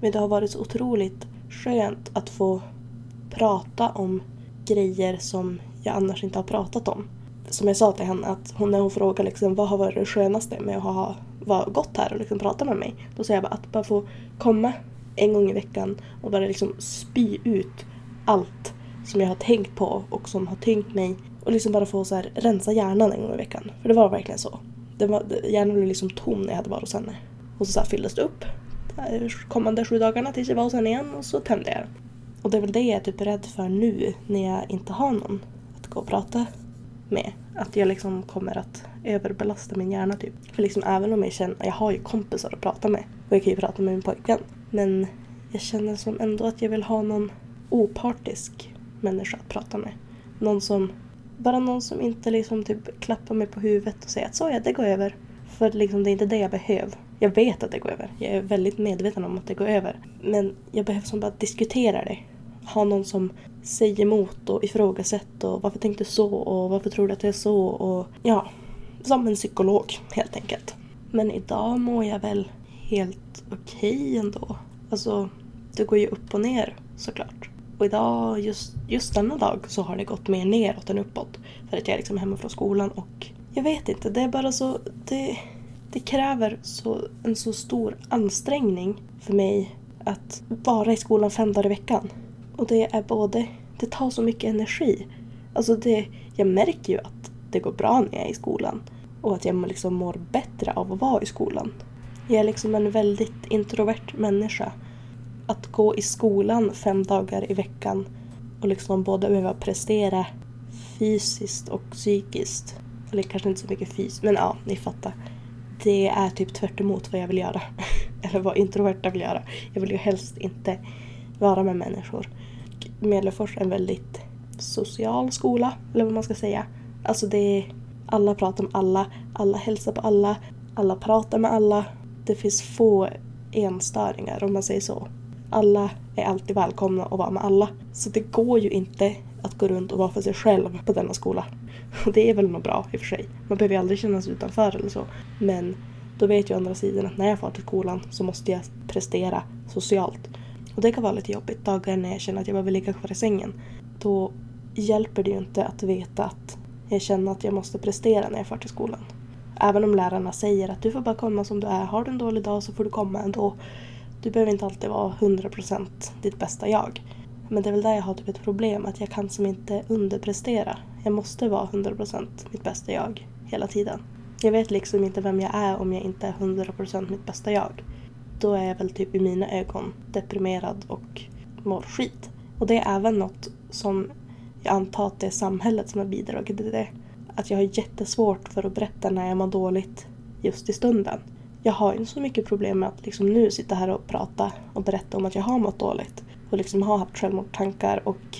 Men 0.00 0.12
det 0.12 0.18
har 0.18 0.28
varit 0.28 0.50
så 0.50 0.60
otroligt 0.60 1.26
skönt 1.50 2.10
att 2.12 2.30
få 2.30 2.60
prata 3.30 3.88
om 3.88 4.22
grejer 4.64 5.16
som 5.16 5.60
jag 5.82 5.96
annars 5.96 6.24
inte 6.24 6.38
har 6.38 6.44
pratat 6.44 6.88
om. 6.88 7.08
Som 7.50 7.68
jag 7.68 7.76
sa 7.76 7.92
till 7.92 8.04
henne, 8.04 8.26
att 8.26 8.54
hon, 8.56 8.70
när 8.70 8.80
hon 8.80 8.90
frågar 8.90 9.24
liksom, 9.24 9.54
vad 9.54 9.68
har 9.68 9.78
varit 9.78 9.94
det 9.94 10.06
skönaste 10.06 10.60
med 10.60 10.76
att 10.76 10.82
ha 10.82 11.14
var 11.44 11.70
gått 11.70 11.96
här 11.96 12.12
och 12.12 12.18
liksom 12.18 12.38
prata 12.38 12.64
med 12.64 12.76
mig. 12.76 12.94
Då 13.16 13.24
säger 13.24 13.36
jag 13.36 13.50
bara 13.50 13.54
att 13.54 13.72
bara 13.72 13.84
få 13.84 14.02
komma 14.38 14.72
en 15.16 15.32
gång 15.32 15.50
i 15.50 15.52
veckan 15.52 16.00
och 16.22 16.30
bara 16.30 16.46
liksom 16.46 16.74
spy 16.78 17.38
ut 17.44 17.86
allt 18.24 18.74
som 19.04 19.20
jag 19.20 19.28
har 19.28 19.34
tänkt 19.34 19.76
på 19.76 20.04
och 20.10 20.28
som 20.28 20.46
har 20.46 20.56
tyngt 20.56 20.94
mig. 20.94 21.16
Och 21.44 21.52
liksom 21.52 21.72
bara 21.72 21.86
få 21.86 22.04
så 22.04 22.14
här, 22.14 22.30
rensa 22.34 22.72
hjärnan 22.72 23.12
en 23.12 23.22
gång 23.22 23.34
i 23.34 23.36
veckan. 23.36 23.70
För 23.82 23.88
det 23.88 23.94
var 23.94 24.08
verkligen 24.08 24.38
så. 24.38 24.58
Det 24.98 25.06
var, 25.06 25.24
hjärnan 25.44 25.74
blev 25.74 25.86
liksom 25.86 26.10
tom 26.10 26.42
när 26.42 26.48
jag 26.48 26.56
hade 26.56 26.70
varit 26.70 26.80
hos 26.80 26.94
henne. 26.94 27.16
Och 27.58 27.66
så, 27.66 27.72
så 27.72 27.84
fylldes 27.84 28.14
det 28.14 28.22
upp 28.22 28.44
kommande 29.48 29.84
sju 29.84 29.98
dagarna 29.98 30.32
tills 30.32 30.48
jag 30.48 30.56
var 30.56 30.64
hos 30.64 30.72
henne 30.72 30.88
igen 30.88 31.14
och 31.14 31.24
så 31.24 31.40
tände 31.40 31.70
jag 31.70 31.80
den. 31.80 31.88
Och 32.42 32.50
det 32.50 32.56
är 32.56 32.60
väl 32.60 32.72
det 32.72 32.80
jag 32.80 32.96
är 32.96 33.00
typ 33.00 33.20
rädd 33.20 33.46
för 33.46 33.68
nu 33.68 34.14
när 34.26 34.46
jag 34.50 34.70
inte 34.70 34.92
har 34.92 35.12
någon 35.12 35.40
att 35.78 35.86
gå 35.86 36.00
och 36.00 36.06
prata 36.06 36.46
med. 37.08 37.32
Att 37.56 37.76
jag 37.76 37.88
liksom 37.88 38.22
kommer 38.22 38.58
att 38.58 38.84
överbelasta 39.04 39.76
min 39.76 39.92
hjärna 39.92 40.16
typ. 40.16 40.32
För 40.52 40.62
liksom 40.62 40.82
även 40.86 41.12
om 41.12 41.22
jag 41.22 41.32
känner, 41.32 41.56
jag 41.60 41.72
har 41.72 41.92
ju 41.92 41.98
kompisar 41.98 42.52
att 42.52 42.60
prata 42.60 42.88
med 42.88 43.04
och 43.28 43.36
jag 43.36 43.42
kan 43.42 43.50
ju 43.50 43.56
prata 43.56 43.82
med 43.82 43.94
min 43.94 44.02
pojkvän. 44.02 44.38
Men 44.70 45.06
jag 45.52 45.60
känner 45.60 45.96
som 45.96 46.20
ändå 46.20 46.46
att 46.46 46.62
jag 46.62 46.68
vill 46.68 46.82
ha 46.82 47.02
någon 47.02 47.32
opartisk 47.70 48.74
människa 49.00 49.36
att 49.36 49.48
prata 49.48 49.78
med. 49.78 49.92
Någon 50.38 50.60
som, 50.60 50.92
bara 51.38 51.58
någon 51.58 51.82
som 51.82 52.00
inte 52.00 52.30
liksom 52.30 52.64
typ 52.64 53.00
klappar 53.00 53.34
mig 53.34 53.46
på 53.46 53.60
huvudet 53.60 54.04
och 54.04 54.10
säger 54.10 54.26
att 54.26 54.34
så 54.34 54.50
ja, 54.50 54.60
det 54.60 54.72
går 54.72 54.84
över. 54.84 55.16
För 55.48 55.70
liksom 55.70 56.04
det 56.04 56.10
är 56.10 56.12
inte 56.12 56.26
det 56.26 56.36
jag 56.36 56.50
behöver. 56.50 56.98
Jag 57.18 57.34
vet 57.34 57.62
att 57.62 57.70
det 57.70 57.78
går 57.78 57.90
över. 57.90 58.10
Jag 58.18 58.30
är 58.30 58.42
väldigt 58.42 58.78
medveten 58.78 59.24
om 59.24 59.38
att 59.38 59.46
det 59.46 59.54
går 59.54 59.66
över. 59.66 59.98
Men 60.22 60.56
jag 60.72 60.84
behöver 60.86 61.06
som 61.06 61.20
bara 61.20 61.32
diskutera 61.38 62.04
det. 62.04 62.18
ha 62.64 62.84
någon 62.84 63.04
som 63.04 63.32
säger 63.62 64.00
emot 64.00 64.48
och 64.48 64.64
ifrågasätter 64.64 65.48
och 65.48 65.62
varför 65.62 65.78
tänkte 65.78 66.04
du 66.04 66.10
så 66.10 66.34
och 66.34 66.70
varför 66.70 66.90
tror 66.90 67.06
du 67.08 67.12
att 67.12 67.20
det 67.20 67.28
är 67.28 67.32
så 67.32 67.66
och 67.66 68.06
ja, 68.22 68.50
som 69.02 69.26
en 69.26 69.34
psykolog 69.34 69.98
helt 70.12 70.36
enkelt. 70.36 70.74
Men 71.10 71.30
idag 71.30 71.80
mår 71.80 72.04
jag 72.04 72.18
väl 72.18 72.48
helt 72.82 73.44
okej 73.52 73.96
okay 73.96 74.16
ändå. 74.16 74.56
Alltså, 74.90 75.28
det 75.76 75.84
går 75.84 75.98
ju 75.98 76.06
upp 76.06 76.34
och 76.34 76.40
ner 76.40 76.76
såklart. 76.96 77.50
Och 77.78 77.86
idag, 77.86 78.40
just, 78.40 78.74
just 78.88 79.14
denna 79.14 79.36
dag, 79.36 79.60
så 79.66 79.82
har 79.82 79.96
det 79.96 80.04
gått 80.04 80.28
mer 80.28 80.44
neråt 80.44 80.90
än 80.90 80.98
uppåt. 80.98 81.38
För 81.70 81.76
att 81.76 81.88
jag 81.88 81.94
är 81.94 81.98
liksom 81.98 82.18
hemma 82.18 82.36
från 82.36 82.50
skolan 82.50 82.90
och 82.90 83.26
jag 83.54 83.62
vet 83.62 83.88
inte, 83.88 84.10
det 84.10 84.20
är 84.20 84.28
bara 84.28 84.52
så... 84.52 84.78
Det, 85.04 85.38
det 85.96 86.00
kräver 86.00 86.58
så, 86.62 87.08
en 87.24 87.36
så 87.36 87.52
stor 87.52 87.96
ansträngning 88.08 89.02
för 89.20 89.32
mig 89.32 89.76
att 90.04 90.42
vara 90.48 90.92
i 90.92 90.96
skolan 90.96 91.30
fem 91.30 91.52
dagar 91.52 91.66
i 91.66 91.68
veckan. 91.68 92.08
Och 92.56 92.66
det 92.66 92.94
är 92.94 93.02
både... 93.02 93.46
Det 93.78 93.90
tar 93.90 94.10
så 94.10 94.22
mycket 94.22 94.50
energi. 94.50 95.06
Alltså 95.54 95.76
det, 95.76 96.06
jag 96.34 96.46
märker 96.46 96.92
ju 96.92 96.98
att 96.98 97.30
det 97.50 97.60
går 97.60 97.72
bra 97.72 98.00
när 98.00 98.18
jag 98.18 98.26
är 98.26 98.30
i 98.30 98.34
skolan. 98.34 98.82
Och 99.22 99.34
att 99.34 99.44
jag 99.44 99.68
liksom 99.68 99.94
mår 99.94 100.20
bättre 100.32 100.72
av 100.72 100.92
att 100.92 101.00
vara 101.00 101.22
i 101.22 101.26
skolan. 101.26 101.72
Jag 102.28 102.40
är 102.40 102.44
liksom 102.44 102.74
en 102.74 102.90
väldigt 102.90 103.46
introvert 103.50 104.12
människa. 104.18 104.72
Att 105.46 105.66
gå 105.66 105.96
i 105.96 106.02
skolan 106.02 106.70
fem 106.74 107.02
dagar 107.02 107.50
i 107.50 107.54
veckan 107.54 108.06
och 108.60 108.68
liksom 108.68 109.02
både 109.02 109.28
behöva 109.28 109.54
prestera 109.54 110.26
fysiskt 110.98 111.68
och 111.68 111.82
psykiskt. 111.90 112.76
Eller 113.12 113.22
kanske 113.22 113.48
inte 113.48 113.60
så 113.60 113.66
mycket 113.68 113.92
fysiskt, 113.92 114.22
men 114.22 114.34
ja, 114.34 114.56
ni 114.64 114.76
fattar. 114.76 115.14
Det 115.82 116.08
är 116.08 116.30
typ 116.30 116.54
tvärt 116.54 116.80
vad 116.80 117.20
jag 117.20 117.26
vill 117.26 117.38
göra. 117.38 117.62
Eller 118.22 118.40
vad 118.40 118.56
introverta 118.56 119.10
vill 119.10 119.20
göra. 119.20 119.42
Jag 119.74 119.80
vill 119.80 119.90
ju 119.90 119.96
helst 119.96 120.38
inte 120.38 120.78
vara 121.38 121.62
med 121.62 121.76
människor. 121.76 122.28
Medelfors 123.00 123.56
är 123.56 123.60
en 123.60 123.70
väldigt 123.70 124.20
social 124.58 125.32
skola, 125.32 125.72
eller 125.94 126.04
vad 126.04 126.14
man 126.14 126.22
ska 126.22 126.34
säga. 126.34 126.66
Alltså 127.04 127.26
det 127.26 127.58
är, 127.58 127.74
alla 128.06 128.34
pratar 128.34 128.64
med 128.64 128.74
alla, 128.74 129.06
alla 129.34 129.58
hälsar 129.58 129.92
på 129.92 130.00
alla, 130.00 130.36
alla 130.74 130.96
pratar 130.96 131.38
med 131.38 131.52
alla. 131.52 131.84
Det 132.24 132.34
finns 132.34 132.62
få 132.62 133.08
enstöringar 133.52 134.44
om 134.44 134.52
man 134.52 134.62
säger 134.62 134.80
så. 134.80 135.08
Alla 135.50 135.90
är 136.16 136.24
alltid 136.24 136.56
välkomna 136.56 137.04
att 137.04 137.18
vara 137.18 137.30
med 137.30 137.44
alla. 137.44 137.68
Så 137.92 138.10
det 138.10 138.20
går 138.20 138.58
ju 138.58 138.70
inte 138.70 139.16
att 139.42 139.58
gå 139.58 139.68
runt 139.68 139.92
och 139.92 139.98
vara 139.98 140.08
för 140.08 140.20
sig 140.20 140.34
själv 140.34 140.84
på 140.84 140.92
denna 140.92 141.14
skola. 141.14 141.44
Och 142.06 142.12
det 142.14 142.30
är 142.30 142.34
väl 142.34 142.48
något 142.48 142.62
bra 142.62 142.86
i 142.92 142.96
och 142.96 143.00
för 143.00 143.06
sig. 143.06 143.28
Man 143.48 143.58
behöver 143.58 143.74
ju 143.74 143.80
aldrig 143.80 143.98
känna 143.98 144.22
sig 144.22 144.32
utanför 144.32 144.76
eller 144.76 144.88
så. 144.88 145.06
Men 145.40 145.76
då 146.18 146.26
vet 146.26 146.50
jag 146.50 146.56
å 146.56 146.60
andra 146.60 146.74
sidan 146.74 147.06
att 147.06 147.16
när 147.16 147.28
jag 147.28 147.38
far 147.38 147.50
till 147.50 147.62
skolan 147.62 148.00
så 148.10 148.24
måste 148.24 148.52
jag 148.52 148.60
prestera 148.88 149.42
socialt. 149.68 150.28
Och 150.74 150.82
det 150.82 150.92
kan 150.92 151.02
vara 151.02 151.12
lite 151.12 151.32
jobbigt 151.32 151.64
dagar 151.64 151.96
när 151.96 152.12
jag 152.12 152.20
känner 152.20 152.40
att 152.40 152.46
jag 152.46 152.54
behöver 152.54 152.70
ligga 152.70 152.92
kvar 152.92 153.12
i 153.12 153.14
sängen. 153.14 153.54
Då 153.98 154.32
hjälper 154.74 155.22
det 155.22 155.30
ju 155.30 155.38
inte 155.38 155.64
att 155.64 155.82
veta 155.82 156.24
att 156.24 156.58
jag 156.88 157.02
känner 157.02 157.32
att 157.32 157.44
jag 157.44 157.54
måste 157.54 157.78
prestera 157.78 158.28
när 158.28 158.38
jag 158.38 158.46
far 158.46 158.56
till 158.56 158.68
skolan. 158.68 159.04
Även 159.60 159.84
om 159.84 159.94
lärarna 159.94 160.32
säger 160.32 160.68
att 160.68 160.82
du 160.82 160.90
får 160.90 161.00
bara 161.00 161.14
komma 161.14 161.44
som 161.44 161.60
du 161.60 161.66
är. 161.66 161.84
Har 161.84 162.04
du 162.04 162.10
en 162.10 162.18
dålig 162.18 162.42
dag 162.42 162.62
så 162.62 162.72
får 162.72 162.84
du 162.84 162.90
komma 162.90 163.20
ändå. 163.20 163.54
Du 164.22 164.30
behöver 164.30 164.52
inte 164.52 164.64
alltid 164.64 164.90
vara 164.90 165.12
100% 165.20 165.86
ditt 166.22 166.38
bästa 166.38 166.68
jag. 166.68 167.02
Men 167.48 167.62
det 167.62 167.70
är 167.70 167.72
väl 167.72 167.82
där 167.82 167.94
jag 167.94 168.02
har 168.02 168.14
typ 168.14 168.28
ett 168.28 168.42
problem, 168.42 168.86
att 168.86 169.00
jag 169.00 169.08
kan 169.08 169.30
som 169.30 169.46
inte 169.46 169.82
underprestera. 169.88 170.78
Jag 171.04 171.12
måste 171.12 171.48
vara 171.48 171.66
100% 171.66 172.26
mitt 172.50 172.64
bästa 172.64 172.92
jag 172.92 173.26
hela 173.46 173.66
tiden. 173.66 174.00
Jag 174.42 174.52
vet 174.52 174.70
liksom 174.70 175.04
inte 175.04 175.20
vem 175.20 175.40
jag 175.40 175.50
är 175.54 175.76
om 175.76 175.92
jag 175.92 176.02
inte 176.02 176.26
är 176.26 176.32
100% 176.32 177.10
mitt 177.10 177.26
bästa 177.26 177.52
jag. 177.52 177.84
Då 178.40 178.54
är 178.54 178.64
jag 178.64 178.78
väl 178.78 178.90
typ 178.90 179.14
i 179.14 179.20
mina 179.20 179.50
ögon 179.50 179.92
deprimerad 180.12 180.84
och 180.88 181.22
mår 181.64 181.82
skit. 181.82 182.30
Och 182.58 182.66
det 182.66 182.78
är 182.78 182.96
även 182.96 183.18
något 183.18 183.48
som 183.70 184.10
jag 184.62 184.74
antar 184.74 185.06
att 185.06 185.20
det 185.20 185.26
är 185.26 185.30
samhället 185.30 185.88
som 185.88 185.98
har 185.98 186.06
bidragit 186.06 186.56
till 186.56 186.70
det. 186.70 186.88
Att 187.34 187.50
jag 187.50 187.58
har 187.58 187.78
jättesvårt 187.78 188.48
för 188.48 188.66
att 188.66 188.74
berätta 188.74 189.10
när 189.10 189.28
jag 189.28 189.36
mår 189.36 189.46
dåligt 189.46 190.06
just 190.42 190.68
i 190.68 190.72
stunden. 190.72 191.20
Jag 191.62 191.72
har 191.72 191.92
inte 191.92 192.12
så 192.12 192.20
mycket 192.20 192.46
problem 192.46 192.78
med 192.78 192.88
att 192.88 193.06
liksom 193.06 193.32
nu 193.32 193.50
sitta 193.50 193.74
här 193.74 193.88
och 193.88 194.06
prata 194.06 194.52
och 194.74 194.82
berätta 194.82 195.16
om 195.16 195.26
att 195.26 195.34
jag 195.34 195.42
har 195.42 195.58
mått 195.58 195.78
dåligt. 195.78 196.24
Och 196.50 196.58
liksom 196.58 196.82
har 196.82 196.98
haft 196.98 197.18
självmordstankar 197.18 198.08
och 198.08 198.38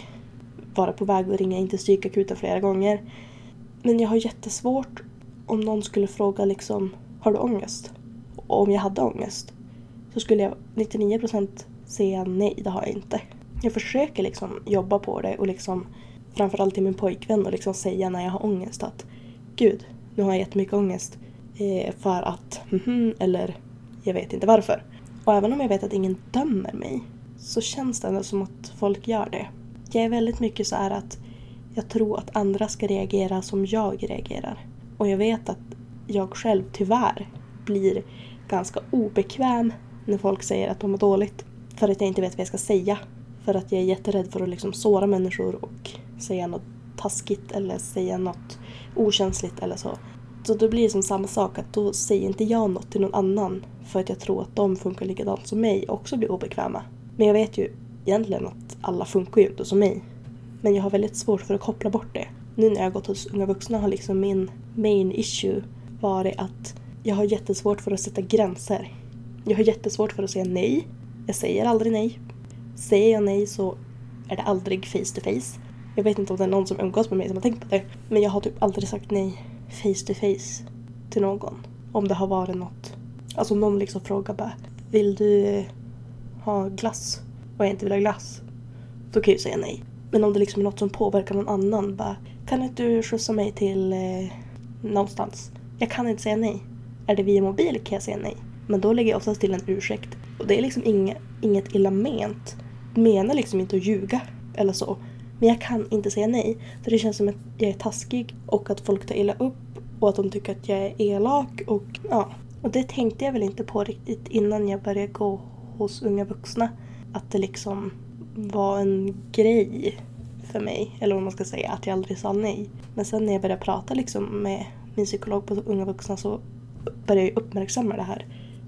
vara 0.75 0.93
på 0.93 1.05
väg 1.05 1.31
att 1.31 1.41
ringa 1.41 1.59
in 1.59 1.69
till 1.69 1.79
psykakuten 1.79 2.37
flera 2.37 2.61
gånger. 2.61 3.01
Men 3.83 4.01
jag 4.01 4.09
har 4.09 4.17
jättesvårt 4.17 5.03
om 5.47 5.61
någon 5.61 5.83
skulle 5.83 6.07
fråga 6.07 6.45
liksom, 6.45 6.95
har 7.21 7.33
du 7.33 7.39
ångest? 7.39 7.93
Och 8.37 8.63
om 8.63 8.71
jag 8.71 8.81
hade 8.81 9.03
ångest 9.03 9.53
så 10.15 10.21
skulle 10.21 10.43
jag 10.43 10.55
99% 10.75 11.49
säga 11.87 12.25
nej, 12.25 12.61
det 12.65 12.71
har 12.71 12.83
jag 12.83 12.91
inte. 12.91 13.21
Jag 13.63 13.73
försöker 13.73 14.23
liksom 14.23 14.63
jobba 14.67 14.99
på 14.99 15.21
det 15.21 15.37
och 15.39 15.47
liksom 15.47 15.87
framförallt 16.35 16.75
till 16.75 16.83
min 16.83 16.95
pojkvän 16.95 17.47
och 17.47 17.53
liksom 17.53 17.75
säga 17.75 18.11
när 18.11 18.25
jag 18.25 18.31
har 18.31 18.45
ångest 18.45 18.83
att 18.83 19.07
gud, 19.57 19.87
nu 20.15 20.23
har 20.23 20.31
jag 20.31 20.39
jättemycket 20.39 20.75
ångest 20.75 21.19
eh, 21.59 21.95
för 21.95 22.23
att 22.23 22.61
mhm, 22.71 23.15
eller 23.19 23.57
jag 24.03 24.15
vet 24.15 24.33
inte 24.33 24.47
varför. 24.47 24.83
Och 25.25 25.35
även 25.35 25.53
om 25.53 25.61
jag 25.61 25.69
vet 25.69 25.85
att 25.85 25.93
ingen 25.93 26.17
dömer 26.31 26.73
mig 26.73 27.03
så 27.39 27.61
känns 27.61 28.01
det 28.01 28.09
ändå 28.09 28.23
som 28.23 28.43
att 28.43 28.73
folk 28.79 29.09
gör 29.09 29.29
det. 29.31 29.47
Jag 29.93 30.05
är 30.05 30.09
väldigt 30.09 30.41
mycket 30.41 30.67
så 30.67 30.77
här 30.77 30.91
att 30.91 31.19
jag 31.75 31.89
tror 31.89 32.19
att 32.19 32.37
andra 32.37 32.69
ska 32.69 32.87
reagera 32.87 33.43
som 33.43 33.67
jag 33.67 34.11
reagerar. 34.11 34.67
Och 34.99 35.09
jag 35.09 35.17
vet 35.17 35.49
att 35.49 35.59
jag 36.07 36.37
själv 36.37 36.65
tyvärr 36.73 37.31
blir 37.65 38.03
ganska 38.49 38.81
obekväm 38.91 39.73
när 40.05 40.19
folk 40.19 40.43
säger 40.43 40.69
att 40.69 40.81
de 40.81 40.91
mår 40.91 40.99
dåligt. 40.99 41.45
För 41.77 41.89
att 41.89 42.01
jag 42.01 42.09
inte 42.09 42.21
vet 42.21 42.33
vad 42.33 42.41
jag 42.41 42.49
ska 42.49 42.59
säga. 42.59 42.99
För 43.45 43.55
att 43.55 43.73
jag 43.73 43.81
är 43.81 43.85
jätterädd 43.85 44.33
för 44.33 44.43
att 44.43 44.49
liksom 44.49 44.73
såra 44.73 45.07
människor 45.07 45.65
och 45.65 45.91
säga 46.21 46.47
något 46.47 46.63
taskigt 46.97 47.53
eller 47.53 47.79
säga 47.79 48.19
något 48.19 48.59
okänsligt 48.97 49.59
eller 49.63 49.77
så. 49.77 49.99
Så 50.45 50.55
då 50.55 50.69
blir 50.69 50.83
det 50.83 50.91
som 50.91 51.03
samma 51.03 51.27
sak 51.29 51.59
att 51.59 51.73
då 51.73 51.93
säger 51.93 52.27
inte 52.27 52.45
jag 52.45 52.71
något 52.71 52.91
till 52.91 53.01
någon 53.01 53.15
annan 53.15 53.65
för 53.87 54.01
att 54.01 54.09
jag 54.09 54.21
tror 54.21 54.43
att 54.43 54.57
de 54.57 54.77
funkar 54.77 55.07
likadant 55.07 55.47
som 55.47 55.61
mig 55.61 55.89
och 55.89 55.95
också 55.95 56.17
blir 56.17 56.31
obekväma. 56.31 56.83
Men 57.17 57.27
jag 57.27 57.35
vet 57.35 57.59
ju 57.59 57.73
egentligen 58.05 58.47
att 58.47 58.77
alla 58.81 59.05
funkar 59.05 59.41
ju 59.41 59.49
inte 59.49 59.65
som 59.65 59.79
mig. 59.79 60.03
Men 60.61 60.75
jag 60.75 60.83
har 60.83 60.91
väldigt 60.91 61.17
svårt 61.17 61.41
för 61.41 61.55
att 61.55 61.61
koppla 61.61 61.91
bort 61.91 62.15
det. 62.15 62.29
Nu 62.55 62.69
när 62.69 62.77
jag 62.77 62.83
har 62.83 62.91
gått 62.91 63.07
hos 63.07 63.27
unga 63.27 63.47
vuxna 63.47 63.79
har 63.79 63.89
liksom 63.89 64.21
min 64.21 64.51
main 64.75 65.13
issue 65.13 65.63
varit 66.01 66.35
att 66.39 66.75
jag 67.03 67.15
har 67.15 67.25
jättesvårt 67.25 67.81
för 67.81 67.91
att 67.91 68.01
sätta 68.01 68.21
gränser. 68.21 68.93
Jag 69.45 69.57
har 69.57 69.65
jättesvårt 69.65 70.13
för 70.13 70.23
att 70.23 70.31
säga 70.31 70.45
nej. 70.45 70.89
Jag 71.27 71.37
säger 71.37 71.65
aldrig 71.65 71.93
nej. 71.93 72.19
Säger 72.77 73.13
jag 73.13 73.23
nej 73.23 73.47
så 73.47 73.77
är 74.29 74.37
det 74.37 74.43
aldrig 74.43 74.87
face 74.87 75.15
to 75.15 75.21
face. 75.21 75.61
Jag 75.97 76.05
vet 76.05 76.19
inte 76.19 76.33
om 76.33 76.37
det 76.37 76.45
är 76.45 76.49
någon 76.49 76.67
som 76.67 76.81
umgås 76.81 77.11
med 77.11 77.19
mig 77.19 77.29
som 77.29 77.37
har 77.37 77.43
tänkt 77.43 77.61
på 77.61 77.69
det. 77.69 77.83
Men 78.09 78.23
jag 78.23 78.31
har 78.31 78.41
typ 78.41 78.63
aldrig 78.63 78.89
sagt 78.89 79.11
nej 79.11 79.43
face 79.71 80.07
to 80.07 80.15
face 80.15 80.65
till 81.11 81.23
någon. 81.23 81.67
Om 81.93 82.09
det 82.09 82.15
har 82.15 82.27
varit 82.27 82.57
något. 82.57 82.93
Alltså 83.35 83.55
någon 83.55 83.79
liksom 83.79 84.01
frågar 84.01 84.35
bara 84.35 84.53
Vill 84.91 85.15
du 85.15 85.65
ha 86.47 86.69
glass? 86.69 87.21
Och 87.59 87.65
jag 87.65 87.71
inte 87.71 87.85
vill 87.85 87.93
ha 87.93 87.99
glass. 87.99 88.41
Då 89.13 89.21
kan 89.21 89.33
jag 89.33 89.39
ju 89.39 89.43
säga 89.43 89.57
nej. 89.57 89.85
Men 90.11 90.25
om 90.25 90.33
det 90.33 90.39
liksom 90.39 90.61
är 90.61 90.65
något 90.65 90.79
som 90.79 90.91
påverkar 90.91 91.35
någon 91.35 91.49
annan. 91.49 91.97
Bara, 91.97 92.17
kan 92.47 92.63
inte 92.63 92.83
du 92.83 93.03
skjutsa 93.03 93.33
mig 93.33 93.53
till 93.53 93.93
eh, 93.93 94.33
någonstans? 94.83 95.51
Jag 95.79 95.91
kan 95.91 96.09
inte 96.09 96.23
säga 96.23 96.37
nej. 96.37 96.63
Är 97.07 97.17
det 97.17 97.23
via 97.23 97.43
mobil 97.43 97.81
kan 97.85 97.97
jag 97.97 98.03
säga 98.03 98.17
nej. 98.17 98.37
Men 98.67 98.81
då 98.81 98.93
lägger 98.93 99.11
jag 99.11 99.17
oftast 99.17 99.41
till 99.41 99.55
en 99.55 99.61
ursäkt. 99.67 100.17
Och 100.39 100.47
det 100.47 100.59
är 100.59 100.63
liksom 100.63 100.83
inget, 100.85 101.19
inget 101.43 101.75
illa 101.75 101.91
ment. 101.91 102.57
Menar 102.95 103.35
liksom 103.35 103.61
inte 103.61 103.77
att 103.77 103.85
ljuga 103.85 104.21
eller 104.55 104.73
så. 104.73 104.97
Men 105.39 105.49
jag 105.49 105.61
kan 105.61 105.91
inte 105.91 106.11
säga 106.11 106.27
nej. 106.27 106.59
För 106.85 106.91
det 106.91 106.99
känns 106.99 107.17
som 107.17 107.29
att 107.29 107.37
jag 107.59 107.71
är 107.71 107.75
taskig 107.75 108.35
och 108.47 108.71
att 108.71 108.81
folk 108.81 109.07
tar 109.07 109.15
illa 109.15 109.33
upp 109.33 109.55
och 110.01 110.09
att 110.09 110.17
de 110.17 110.31
tycker 110.31 110.53
att 110.53 110.69
jag 110.69 110.79
är 110.79 111.03
elak 111.03 111.63
och 111.67 111.85
ja. 112.11 112.31
Och 112.63 112.71
det 112.71 112.89
tänkte 112.89 113.25
jag 113.25 113.33
väl 113.33 113.43
inte 113.43 113.65
på 113.65 113.85
riktigt 113.85 114.29
innan 114.29 114.69
jag 114.69 114.83
började 114.83 115.13
gå 115.13 115.41
hos 115.79 116.03
unga 116.03 116.25
vuxna. 116.25 116.69
Att 117.13 117.31
det 117.31 117.39
liksom 117.39 117.93
var 118.35 118.79
en 118.79 119.17
grej 119.33 119.99
för 120.53 120.61
mig. 120.61 120.97
Eller 121.01 121.15
vad 121.15 121.25
man 121.25 121.33
ska 121.33 121.45
säga, 121.45 121.71
att 121.71 121.87
jag 121.87 121.93
aldrig 121.93 122.19
sa 122.19 122.33
nej. 122.33 122.71
Men 122.95 123.05
sen 123.05 123.27
när 123.27 123.33
jag 123.33 123.43
började 123.43 123.63
prata 123.63 123.95
liksom 123.95 124.25
med 124.25 124.65
min 124.95 125.07
psykolog 125.07 125.47
på 125.47 125.55
unga 125.55 125.85
vuxna 125.85 126.17
så 126.17 126.41
började 127.07 127.29
jag 127.29 127.39
uppmärksamma 127.39 127.97
det 127.97 128.03
här. 128.03 128.27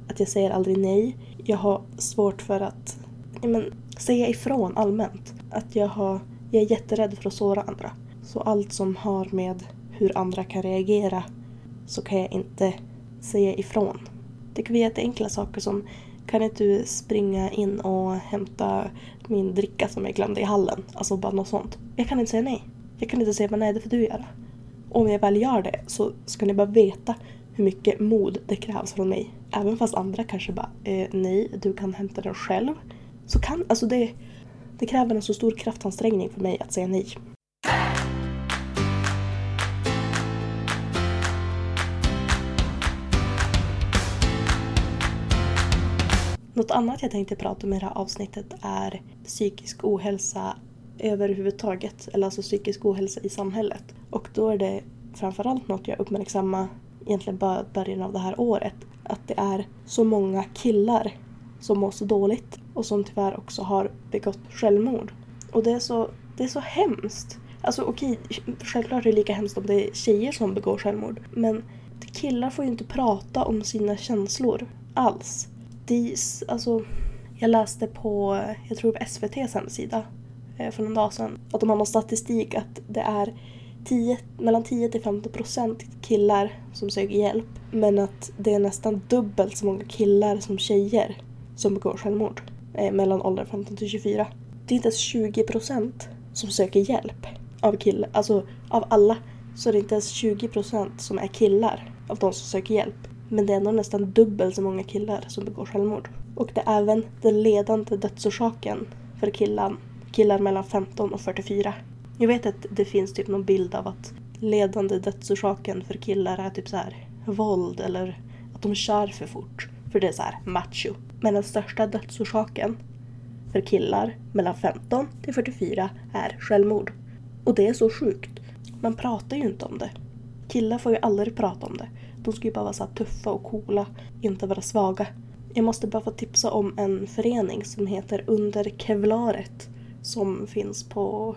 Att 0.09 0.21
jag 0.21 0.29
säger 0.29 0.51
aldrig 0.51 0.79
nej. 0.79 1.17
Jag 1.45 1.57
har 1.57 1.83
svårt 1.99 2.43
för 2.43 2.61
att 2.61 2.99
men, 3.43 3.75
säga 3.99 4.29
ifrån 4.29 4.77
allmänt. 4.77 5.35
Att 5.51 5.77
jag, 5.77 5.89
har, 5.89 6.21
jag 6.51 6.63
är 6.63 6.71
jätterädd 6.71 7.19
för 7.19 7.29
att 7.29 7.35
såra 7.35 7.63
andra. 7.63 7.91
Så 8.23 8.41
allt 8.41 8.73
som 8.73 8.97
har 8.97 9.29
med 9.31 9.65
hur 9.91 10.19
andra 10.19 10.45
kan 10.45 10.63
reagera 10.63 11.23
så 11.87 12.03
kan 12.03 12.19
jag 12.19 12.33
inte 12.33 12.75
säga 13.21 13.55
ifrån. 13.55 13.99
Det 14.55 14.63
kan 14.63 14.75
vara 14.75 14.85
jätteenkla 14.85 15.29
saker 15.29 15.61
som 15.61 15.85
kan 16.29 16.43
inte 16.43 16.65
du 16.65 16.85
springa 16.87 17.51
in 17.51 17.81
och 17.81 18.15
hämta 18.15 18.91
min 19.29 19.55
dricka 19.55 19.89
som 19.89 20.05
jag 20.05 20.15
glömde 20.15 20.41
i 20.41 20.45
hallen? 20.45 20.85
Alltså 20.95 21.17
bara 21.17 21.33
något 21.33 21.49
sånt. 21.49 21.79
Jag 21.97 22.09
kan 22.09 22.21
inte 22.21 22.31
säga 22.31 22.43
nej. 22.43 22.65
Jag 22.99 23.11
kan 23.11 23.21
inte 23.21 23.35
säga 23.35 23.57
nej, 23.57 23.73
det 23.73 23.81
får 23.81 23.91
du 23.91 24.05
göra. 24.05 24.25
Om 24.91 25.09
jag 25.09 25.19
väl 25.19 25.43
gör 25.43 25.63
det 25.63 25.81
så 25.87 26.13
ska 26.27 26.47
ni 26.47 26.55
bara 26.55 26.67
veta 26.67 27.15
hur 27.55 27.65
mycket 27.65 28.01
mod 28.01 28.39
det 28.47 28.57
krävs 28.57 28.93
från 28.93 29.09
mig. 29.09 29.31
Även 29.51 29.77
fast 29.77 29.95
andra 29.95 30.25
kanske 30.25 30.53
bara 30.53 30.71
eh, 30.85 31.09
nej, 31.11 31.51
du 31.63 31.73
kan 31.73 31.95
hämta 31.95 32.21
den 32.21 32.35
själv. 32.35 32.75
Så 33.27 33.39
kan, 33.39 33.65
alltså 33.69 33.87
det, 33.87 34.11
Det 34.79 34.87
kräver 34.87 35.15
en 35.15 35.23
så 35.23 35.35
stor 35.35 35.51
kraftansträngning 35.51 36.31
för 36.31 36.41
mig 36.41 36.59
att 36.61 36.73
säga 36.73 36.87
nej. 36.87 37.07
Något 46.59 46.71
annat 46.71 47.03
jag 47.03 47.11
tänkte 47.11 47.37
prata 47.37 47.67
om 47.67 47.73
i 47.73 47.79
det 47.79 47.87
här 47.87 47.99
avsnittet 47.99 48.55
är 48.63 49.03
psykisk 49.25 49.85
ohälsa 49.85 50.57
överhuvudtaget. 50.99 52.09
Eller 52.13 52.27
alltså 52.27 52.43
psykisk 52.43 52.85
ohälsa 52.85 53.21
i 53.21 53.29
samhället. 53.29 53.85
Och 54.11 54.29
då 54.35 54.49
är 54.49 54.59
det 54.59 54.83
framförallt 55.15 55.69
något 55.69 55.89
jag 55.89 56.01
uppmärksammar 56.01 56.69
egentligen 57.07 57.39
bara 57.39 57.65
början 57.75 58.03
av 58.03 58.13
det 58.13 58.19
här 58.19 58.41
året. 58.41 58.75
Att 59.05 59.21
det 59.27 59.35
är 59.37 59.67
så 59.87 60.05
många 60.05 60.45
killar 60.45 61.13
som 61.61 61.79
mår 61.79 61.91
så 61.91 62.05
dåligt 62.05 62.59
och 62.75 62.87
som 62.87 63.05
tyvärr 63.05 63.39
också 63.39 63.63
har 63.63 63.93
begått 64.11 64.41
självmord. 64.51 65.13
Och 65.53 65.63
det 65.63 65.71
är 65.71 65.81
så, 65.81 66.11
det 66.37 66.45
är 66.45 66.49
så 66.49 66.61
hemskt. 66.61 67.39
Alltså 67.63 67.83
okej, 67.83 68.19
självklart 68.61 69.07
är 69.07 69.11
det 69.11 69.17
lika 69.17 69.33
hemskt 69.33 69.59
om 69.59 69.67
det 69.67 69.89
är 69.89 69.93
tjejer 69.93 70.33
som 70.33 70.55
begår 70.55 70.79
självmord. 70.79 71.21
Men 71.31 71.65
killar 72.13 72.51
får 72.51 72.65
ju 72.65 72.71
inte 72.71 72.85
prata 72.85 73.45
om 73.45 73.63
sina 73.63 73.97
känslor 73.97 74.67
alls. 74.95 75.49
Det, 75.89 76.15
alltså, 76.49 76.85
jag 77.39 77.51
läste 77.51 77.87
på, 77.87 78.41
jag 78.69 78.79
tror 78.79 78.93
på 78.93 78.99
SVTs 78.99 79.55
hemsida 79.55 80.03
eh, 80.59 80.71
för 80.71 80.83
någon 80.83 80.95
dag 80.95 81.13
sedan, 81.13 81.39
att 81.53 81.61
de 81.61 81.69
har 81.69 81.77
någon 81.77 81.87
statistik 81.87 82.55
att 82.55 82.81
det 82.89 83.01
är 83.01 83.35
10, 83.85 84.19
mellan 84.39 84.65
10 84.65 84.89
till 84.89 85.03
15 85.03 85.33
procent 85.33 85.85
killar 86.03 86.53
som 86.73 86.91
söker 86.91 87.15
hjälp. 87.15 87.49
Men 87.73 87.99
att 87.99 88.31
det 88.39 88.55
är 88.55 88.59
nästan 88.59 89.03
dubbelt 89.09 89.57
så 89.57 89.67
många 89.67 89.85
killar 89.85 90.37
som 90.37 90.59
tjejer 90.59 91.23
som 91.57 91.75
begår 91.75 91.97
självmord. 91.97 92.43
Eh, 92.75 92.93
mellan 92.93 93.23
åldern 93.23 93.47
15 93.47 93.77
till 93.77 93.89
24. 93.89 94.27
Det 94.67 94.75
är 94.75 94.77
inte 94.77 94.89
ens 94.89 94.99
20 94.99 95.43
procent 95.43 96.09
som 96.33 96.51
söker 96.51 96.91
hjälp 96.91 97.27
av 97.61 97.77
killar. 97.77 98.11
Alltså 98.13 98.47
av 98.69 98.85
alla 98.89 99.17
så 99.57 99.69
är 99.69 99.73
det 99.73 99.79
inte 99.79 99.95
ens 99.95 100.09
20 100.09 100.49
procent 100.49 101.01
som 101.01 101.19
är 101.19 101.27
killar 101.27 101.95
av 102.09 102.19
de 102.19 102.33
som 102.33 102.47
söker 102.47 102.75
hjälp. 102.75 103.09
Men 103.29 103.47
det 103.47 103.53
är 103.53 103.57
ändå 103.57 103.73
nästan 103.73 104.11
dubbelt 104.11 104.55
så 104.55 104.63
många 104.63 104.83
killar 104.83 105.25
som 105.29 105.45
begår 105.45 105.67
självmord. 105.67 106.09
Och 106.35 106.51
det 106.55 106.63
är 106.67 106.79
även 106.83 107.05
den 107.23 107.43
ledande 107.43 107.97
dödsorsaken 107.97 108.87
för 109.21 109.31
killar, 109.31 109.77
killar 110.13 110.39
mellan 110.39 110.65
15 110.65 111.13
och 111.13 111.21
44. 111.21 111.75
Jag 112.19 112.29
vet 112.29 112.47
att 112.47 112.67
det 112.71 112.85
finns 112.85 113.13
typ 113.13 113.29
någon 113.29 113.45
bild 113.45 113.75
av 113.75 113.89
att 113.89 114.13
ledande 114.39 114.99
dödsorsaken 114.99 115.85
för 115.85 115.95
killar 115.95 116.39
är 116.39 116.51
typ 116.51 116.69
så 116.69 116.77
här 116.77 117.07
våld 117.27 117.81
eller 117.81 118.21
att 118.55 118.63
de 118.63 118.75
kör 118.75 119.07
för 119.07 119.27
fort. 119.27 119.69
För 119.93 120.01
det 120.01 120.09
är 120.09 120.13
så 120.13 120.23
här 120.23 120.39
macho. 120.45 120.95
Men 121.21 121.35
den 121.35 121.43
största 121.43 121.87
dödsorsaken 121.87 122.77
för 123.53 123.61
killar 123.61 124.17
mellan 124.33 124.55
15 124.55 125.09
till 125.23 125.35
44 125.35 125.91
är 126.15 126.37
självmord. 126.41 126.93
Och 127.45 127.55
det 127.55 127.69
är 127.69 127.73
så 127.73 127.91
sjukt. 127.91 128.41
Man 128.81 128.95
pratar 128.95 129.37
ju 129.37 129.43
inte 129.43 129.65
om 129.65 129.79
det. 129.79 129.91
Killar 130.49 130.79
får 130.79 130.93
ju 130.93 130.99
aldrig 131.03 131.37
prata 131.37 131.67
om 131.67 131.77
det. 131.77 131.89
De 132.23 132.33
ska 132.33 132.49
ju 132.49 132.53
bara 132.53 132.65
vara 132.65 132.73
så 132.73 132.87
tuffa 132.87 133.31
och 133.31 133.43
coola, 133.43 133.87
inte 134.21 134.47
vara 134.47 134.61
svaga. 134.61 135.07
Jag 135.55 135.65
måste 135.65 135.87
bara 135.87 136.03
få 136.03 136.11
tipsa 136.11 136.51
om 136.51 136.79
en 136.79 137.07
förening 137.07 137.65
som 137.65 137.87
heter 137.87 138.25
Under 138.27 138.71
Kevlaret 138.79 139.69
som 140.03 140.47
finns 140.47 140.89
på 140.89 141.37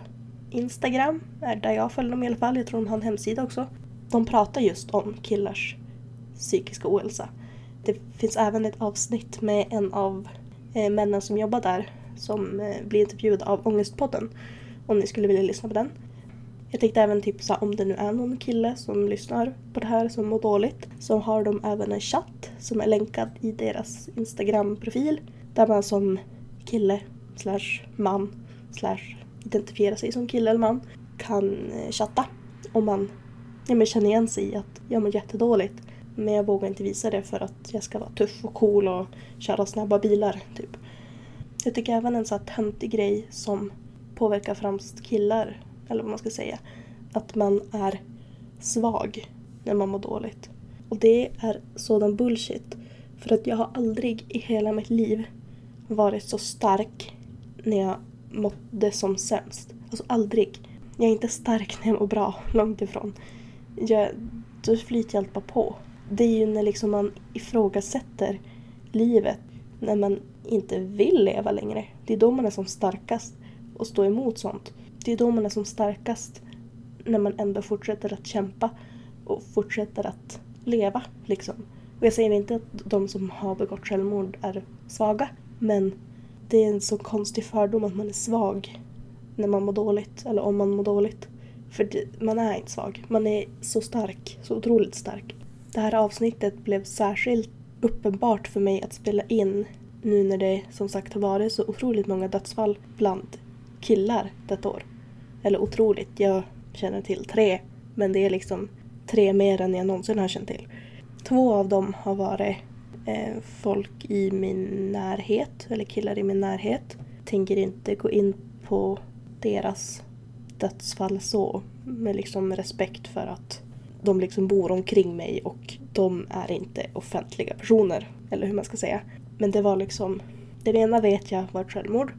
Instagram, 0.50 1.20
är 1.40 1.56
där 1.56 1.72
jag 1.72 1.92
följer 1.92 2.10
dem 2.10 2.22
i 2.22 2.26
alla 2.26 2.36
fall. 2.36 2.56
Jag 2.56 2.66
tror 2.66 2.80
de 2.80 2.88
har 2.88 2.96
en 2.96 3.02
hemsida 3.02 3.42
också. 3.42 3.66
De 4.10 4.24
pratar 4.24 4.60
just 4.60 4.90
om 4.90 5.14
killars 5.22 5.76
psykiska 6.34 6.88
ohälsa. 6.88 7.28
Det 7.84 7.96
finns 8.16 8.36
även 8.36 8.66
ett 8.66 8.82
avsnitt 8.82 9.40
med 9.40 9.66
en 9.70 9.92
av 9.92 10.28
eh, 10.74 10.90
männen 10.90 11.20
som 11.20 11.38
jobbar 11.38 11.60
där 11.60 11.90
som 12.16 12.60
eh, 12.60 12.76
blir 12.88 13.00
intervjuad 13.00 13.42
av 13.42 13.66
Ångestpodden. 13.66 14.30
Om 14.86 14.98
ni 14.98 15.06
skulle 15.06 15.28
vilja 15.28 15.42
lyssna 15.42 15.68
på 15.68 15.74
den. 15.74 15.90
Jag 16.72 16.80
tänkte 16.80 17.00
även 17.00 17.22
tipsa 17.22 17.54
om 17.56 17.76
det 17.76 17.84
nu 17.84 17.94
är 17.94 18.12
någon 18.12 18.36
kille 18.36 18.76
som 18.76 19.08
lyssnar 19.08 19.54
på 19.72 19.80
det 19.80 19.86
här 19.86 20.08
som 20.08 20.26
mår 20.26 20.40
dåligt. 20.40 20.88
Så 20.98 21.18
har 21.18 21.44
de 21.44 21.64
även 21.64 21.92
en 21.92 22.00
chatt 22.00 22.50
som 22.58 22.80
är 22.80 22.86
länkad 22.86 23.30
i 23.40 23.52
deras 23.52 24.08
Instagram-profil. 24.08 25.20
Där 25.54 25.66
man 25.66 25.82
som 25.82 26.18
kille 26.64 27.00
slash 27.36 27.82
man 27.96 28.44
slash 28.70 29.16
identifiera 29.44 29.96
sig 29.96 30.12
som 30.12 30.26
kille 30.26 30.50
eller 30.50 30.60
man 30.60 30.80
kan 31.18 31.70
eh, 31.72 31.90
chatta. 31.90 32.24
Om 32.72 32.84
man 32.84 33.10
ja, 33.68 33.74
men 33.74 33.86
känner 33.86 34.06
igen 34.06 34.28
sig 34.28 34.44
i 34.44 34.56
att 34.56 34.80
jag 34.88 35.02
mår 35.02 35.14
jättedåligt. 35.14 35.82
Men 36.16 36.34
jag 36.34 36.46
vågar 36.46 36.68
inte 36.68 36.82
visa 36.82 37.10
det 37.10 37.22
för 37.22 37.42
att 37.42 37.72
jag 37.72 37.82
ska 37.82 37.98
vara 37.98 38.10
tuff 38.10 38.44
och 38.44 38.54
cool 38.54 38.88
och 38.88 39.06
köra 39.38 39.66
snabba 39.66 39.98
bilar. 39.98 40.40
Typ. 40.56 40.76
Jag 41.64 41.74
tycker 41.74 41.92
även 41.92 42.16
en 42.16 42.24
sån 42.24 42.38
här 42.38 42.56
töntig 42.56 42.90
grej 42.90 43.26
som 43.30 43.72
påverkar 44.14 44.54
främst 44.54 45.02
killar, 45.02 45.60
eller 45.92 46.02
vad 46.02 46.10
man 46.10 46.18
ska 46.18 46.30
säga, 46.30 46.58
att 47.12 47.34
man 47.34 47.60
är 47.72 48.00
svag 48.60 49.28
när 49.64 49.74
man 49.74 49.88
mår 49.88 49.98
dåligt. 49.98 50.50
Och 50.88 50.98
det 50.98 51.28
är 51.38 51.60
sådan 51.76 52.16
bullshit. 52.16 52.76
För 53.18 53.34
att 53.34 53.46
jag 53.46 53.56
har 53.56 53.70
aldrig 53.74 54.24
i 54.28 54.38
hela 54.38 54.72
mitt 54.72 54.90
liv 54.90 55.26
varit 55.88 56.24
så 56.24 56.38
stark 56.38 57.16
när 57.64 57.80
jag 57.80 57.96
mådde 58.30 58.92
som 58.92 59.16
sämst. 59.16 59.74
Alltså 59.90 60.04
aldrig. 60.06 60.60
Jag 60.96 61.08
är 61.08 61.12
inte 61.12 61.28
stark 61.28 61.78
när 61.80 61.92
jag 61.92 62.00
mår 62.00 62.06
bra, 62.06 62.34
långt 62.54 62.82
ifrån. 62.82 63.14
Jag, 63.76 64.08
då 64.64 64.76
flyter 64.76 65.18
allt 65.18 65.32
bara 65.32 65.40
på. 65.40 65.74
Det 66.10 66.24
är 66.24 66.38
ju 66.38 66.46
när 66.46 66.62
liksom 66.62 66.90
man 66.90 67.12
ifrågasätter 67.32 68.40
livet, 68.92 69.38
när 69.80 69.96
man 69.96 70.20
inte 70.44 70.78
vill 70.78 71.24
leva 71.24 71.50
längre. 71.50 71.84
Det 72.06 72.14
är 72.14 72.18
då 72.18 72.30
man 72.30 72.46
är 72.46 72.50
som 72.50 72.66
starkast 72.66 73.34
och 73.76 73.86
står 73.86 74.06
emot 74.06 74.38
sånt. 74.38 74.72
Det 75.04 75.12
är 75.12 75.16
då 75.16 75.30
man 75.30 75.46
är 75.46 75.50
som 75.50 75.64
starkast 75.64 76.42
när 77.04 77.18
man 77.18 77.34
ändå 77.38 77.62
fortsätter 77.62 78.12
att 78.12 78.26
kämpa 78.26 78.70
och 79.24 79.42
fortsätter 79.42 80.06
att 80.06 80.40
leva. 80.64 81.02
Liksom. 81.24 81.54
Och 82.00 82.06
jag 82.06 82.12
säger 82.12 82.30
inte 82.30 82.54
att 82.54 82.62
de 82.84 83.08
som 83.08 83.30
har 83.30 83.54
begått 83.54 83.88
självmord 83.88 84.38
är 84.40 84.64
svaga, 84.88 85.28
men 85.58 85.92
det 86.48 86.64
är 86.64 86.68
en 86.68 86.80
så 86.80 86.98
konstig 86.98 87.44
fördom 87.44 87.84
att 87.84 87.96
man 87.96 88.08
är 88.08 88.12
svag 88.12 88.80
när 89.36 89.48
man 89.48 89.64
mår 89.64 89.72
dåligt, 89.72 90.26
eller 90.26 90.42
om 90.42 90.56
man 90.56 90.70
mår 90.70 90.84
dåligt. 90.84 91.28
För 91.70 91.84
det, 91.84 92.22
man 92.22 92.38
är 92.38 92.56
inte 92.56 92.70
svag, 92.70 93.04
man 93.08 93.26
är 93.26 93.44
så 93.60 93.80
stark, 93.80 94.38
så 94.42 94.56
otroligt 94.56 94.94
stark. 94.94 95.34
Det 95.72 95.80
här 95.80 95.94
avsnittet 95.94 96.58
blev 96.64 96.84
särskilt 96.84 97.50
uppenbart 97.80 98.48
för 98.48 98.60
mig 98.60 98.82
att 98.82 98.92
spela 98.92 99.22
in 99.22 99.64
nu 100.02 100.24
när 100.24 100.38
det 100.38 100.62
som 100.70 100.88
sagt 100.88 101.12
har 101.12 101.20
varit 101.20 101.52
så 101.52 101.64
otroligt 101.66 102.06
många 102.06 102.28
dödsfall 102.28 102.78
bland 102.96 103.36
killar 103.80 104.32
detta 104.48 104.68
år. 104.68 104.82
Eller 105.42 105.58
otroligt, 105.58 106.20
jag 106.20 106.42
känner 106.72 107.00
till 107.00 107.24
tre, 107.24 107.60
men 107.94 108.12
det 108.12 108.18
är 108.18 108.30
liksom 108.30 108.68
tre 109.06 109.32
mer 109.32 109.60
än 109.60 109.74
jag 109.74 109.86
någonsin 109.86 110.18
har 110.18 110.28
känt 110.28 110.48
till. 110.48 110.68
Två 111.24 111.54
av 111.54 111.68
dem 111.68 111.94
har 111.98 112.14
varit 112.14 112.56
eh, 113.06 113.34
folk 113.42 114.04
i 114.10 114.30
min 114.30 114.92
närhet, 114.92 115.66
eller 115.68 115.84
killar 115.84 116.18
i 116.18 116.22
min 116.22 116.40
närhet. 116.40 116.96
Tänker 117.24 117.56
inte 117.56 117.94
gå 117.94 118.10
in 118.10 118.34
på 118.68 118.98
deras 119.40 120.02
dödsfall 120.58 121.20
så, 121.20 121.62
med 121.84 122.16
liksom 122.16 122.56
respekt 122.56 123.08
för 123.08 123.26
att 123.26 123.62
de 124.02 124.20
liksom 124.20 124.46
bor 124.46 124.70
omkring 124.70 125.16
mig 125.16 125.40
och 125.44 125.74
de 125.92 126.26
är 126.30 126.50
inte 126.50 126.86
offentliga 126.92 127.54
personer, 127.54 128.10
eller 128.30 128.46
hur 128.46 128.54
man 128.54 128.64
ska 128.64 128.76
säga. 128.76 129.00
Men 129.38 129.50
det 129.50 129.62
var 129.62 129.76
liksom, 129.76 130.22
den 130.62 130.76
ena 130.76 131.00
vet 131.00 131.32
jag 131.32 131.44
var 131.52 131.60
ett 131.60 131.72
självmord. 131.72 132.12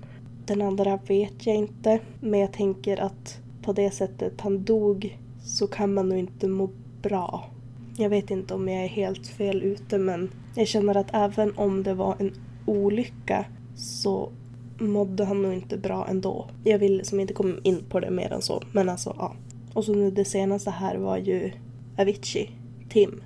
Den 0.45 0.61
andra 0.61 0.99
vet 1.07 1.45
jag 1.45 1.55
inte, 1.55 1.99
men 2.19 2.39
jag 2.39 2.53
tänker 2.53 2.97
att 2.97 3.39
på 3.61 3.73
det 3.73 3.91
sättet 3.91 4.41
han 4.41 4.63
dog 4.63 5.17
så 5.43 5.67
kan 5.67 5.93
man 5.93 6.09
nog 6.09 6.17
inte 6.17 6.47
må 6.47 6.69
bra 7.01 7.49
jag 7.97 8.09
vet 8.09 8.31
inte 8.31 8.53
om 8.53 8.67
jag 8.67 8.83
är 8.83 8.87
helt 8.87 9.27
fel 9.27 9.63
ute 9.63 9.97
men 9.97 10.29
jag 10.55 10.67
känner 10.67 10.97
att 10.97 11.13
även 11.13 11.57
om 11.57 11.83
det 11.83 11.93
var 11.93 12.15
en 12.19 12.33
olycka 12.65 13.45
så 13.75 14.31
mådde 14.79 15.25
han 15.25 15.41
nog 15.41 15.53
inte 15.53 15.77
bra 15.77 16.07
ändå. 16.07 16.49
Jag 16.63 16.79
vill 16.79 16.97
liksom 16.97 17.19
inte 17.19 17.33
komma 17.33 17.55
in 17.63 17.83
på 17.89 17.99
det 17.99 18.11
mer 18.11 18.33
än 18.33 18.41
så. 18.41 18.63
Men 18.71 18.89
alltså 18.89 19.15
ja. 19.17 19.35
Och 19.73 19.85
så 19.85 19.93
nu 19.93 20.11
det 20.11 20.25
senaste 20.25 20.69
här 20.69 20.97
var 20.97 21.17
ju 21.17 21.51
Avicii, 21.97 22.49
Tim, 22.89 23.23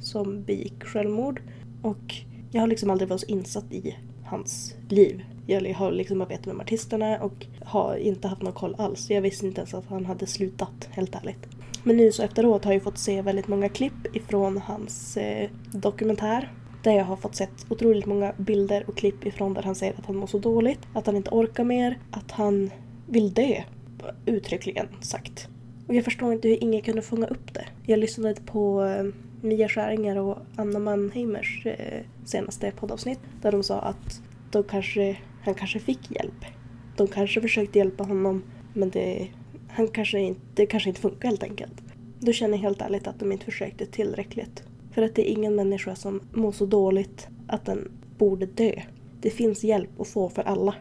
som 0.00 0.42
begick 0.42 0.84
självmord. 0.84 1.42
Och 1.82 2.14
jag 2.50 2.60
har 2.60 2.66
liksom 2.66 2.90
aldrig 2.90 3.08
varit 3.08 3.20
så 3.20 3.26
insatt 3.26 3.72
i 3.72 3.96
hans 4.24 4.74
liv. 4.88 5.24
Jag 5.46 5.74
har 5.74 5.92
liksom 5.92 6.18
bara 6.18 6.28
vetat 6.28 6.46
vem 6.46 6.60
artisten 6.60 7.02
är 7.02 7.22
och 7.22 7.46
har 7.64 7.96
inte 7.96 8.28
haft 8.28 8.42
någon 8.42 8.52
koll 8.52 8.74
alls. 8.78 9.10
Jag 9.10 9.22
visste 9.22 9.46
inte 9.46 9.60
ens 9.60 9.74
att 9.74 9.86
han 9.86 10.06
hade 10.06 10.26
slutat, 10.26 10.88
helt 10.90 11.14
ärligt. 11.14 11.46
Men 11.84 11.96
nu 11.96 12.12
så 12.12 12.22
efteråt 12.22 12.64
har 12.64 12.72
jag 12.72 12.82
fått 12.82 12.98
se 12.98 13.22
väldigt 13.22 13.48
många 13.48 13.68
klipp 13.68 14.16
ifrån 14.16 14.56
hans 14.56 15.16
eh, 15.16 15.50
dokumentär. 15.72 16.52
Där 16.82 16.92
jag 16.92 17.04
har 17.04 17.16
fått 17.16 17.34
sett 17.34 17.66
otroligt 17.68 18.06
många 18.06 18.32
bilder 18.36 18.84
och 18.86 18.96
klipp 18.96 19.26
ifrån 19.26 19.54
där 19.54 19.62
han 19.62 19.74
säger 19.74 19.94
att 19.98 20.06
han 20.06 20.16
mår 20.16 20.26
så 20.26 20.38
dåligt, 20.38 20.80
att 20.94 21.06
han 21.06 21.16
inte 21.16 21.30
orkar 21.30 21.64
mer, 21.64 21.98
att 22.10 22.30
han 22.30 22.70
vill 23.06 23.34
dö. 23.34 23.62
Uttryckligen 24.26 24.88
sagt. 25.00 25.48
Och 25.86 25.94
jag 25.94 26.04
förstår 26.04 26.32
inte 26.32 26.48
hur 26.48 26.62
ingen 26.62 26.82
kunde 26.82 27.02
fånga 27.02 27.26
upp 27.26 27.54
det. 27.54 27.64
Jag 27.86 27.98
lyssnade 27.98 28.40
på 28.46 28.84
eh, 28.84 29.04
Mia 29.42 29.68
Skäringer 29.68 30.18
och 30.18 30.38
Anna 30.56 30.78
Mannheimers 30.78 31.66
eh, 31.66 32.00
senaste 32.24 32.70
poddavsnitt 32.70 33.20
där 33.42 33.52
de 33.52 33.62
sa 33.62 33.78
att 33.78 34.22
då 34.50 34.62
kanske, 34.62 35.16
han 35.40 35.54
kanske 35.54 35.78
fick 35.78 36.10
hjälp 36.10 36.44
de 37.00 37.08
kanske 37.08 37.40
försökte 37.40 37.78
hjälpa 37.78 38.04
honom 38.04 38.42
men 38.74 38.90
det, 38.90 39.28
han 39.68 39.88
kanske 39.88 40.20
inte, 40.20 40.40
det 40.54 40.66
kanske 40.66 40.88
inte 40.88 41.00
funkar 41.00 41.28
helt 41.28 41.42
enkelt. 41.42 41.82
Då 42.18 42.32
känner 42.32 42.54
jag 42.54 42.62
helt 42.62 42.82
ärligt 42.82 43.06
att 43.06 43.18
de 43.18 43.32
inte 43.32 43.44
försökte 43.44 43.86
tillräckligt. 43.86 44.62
För 44.92 45.02
att 45.02 45.14
det 45.14 45.30
är 45.30 45.32
ingen 45.32 45.56
människa 45.56 45.94
som 45.94 46.20
mår 46.32 46.52
så 46.52 46.66
dåligt 46.66 47.28
att 47.46 47.64
den 47.64 47.90
borde 48.18 48.46
dö. 48.46 48.72
Det 49.20 49.30
finns 49.30 49.64
hjälp 49.64 50.00
att 50.00 50.08
få 50.08 50.28
för 50.28 50.42
alla. 50.42 50.74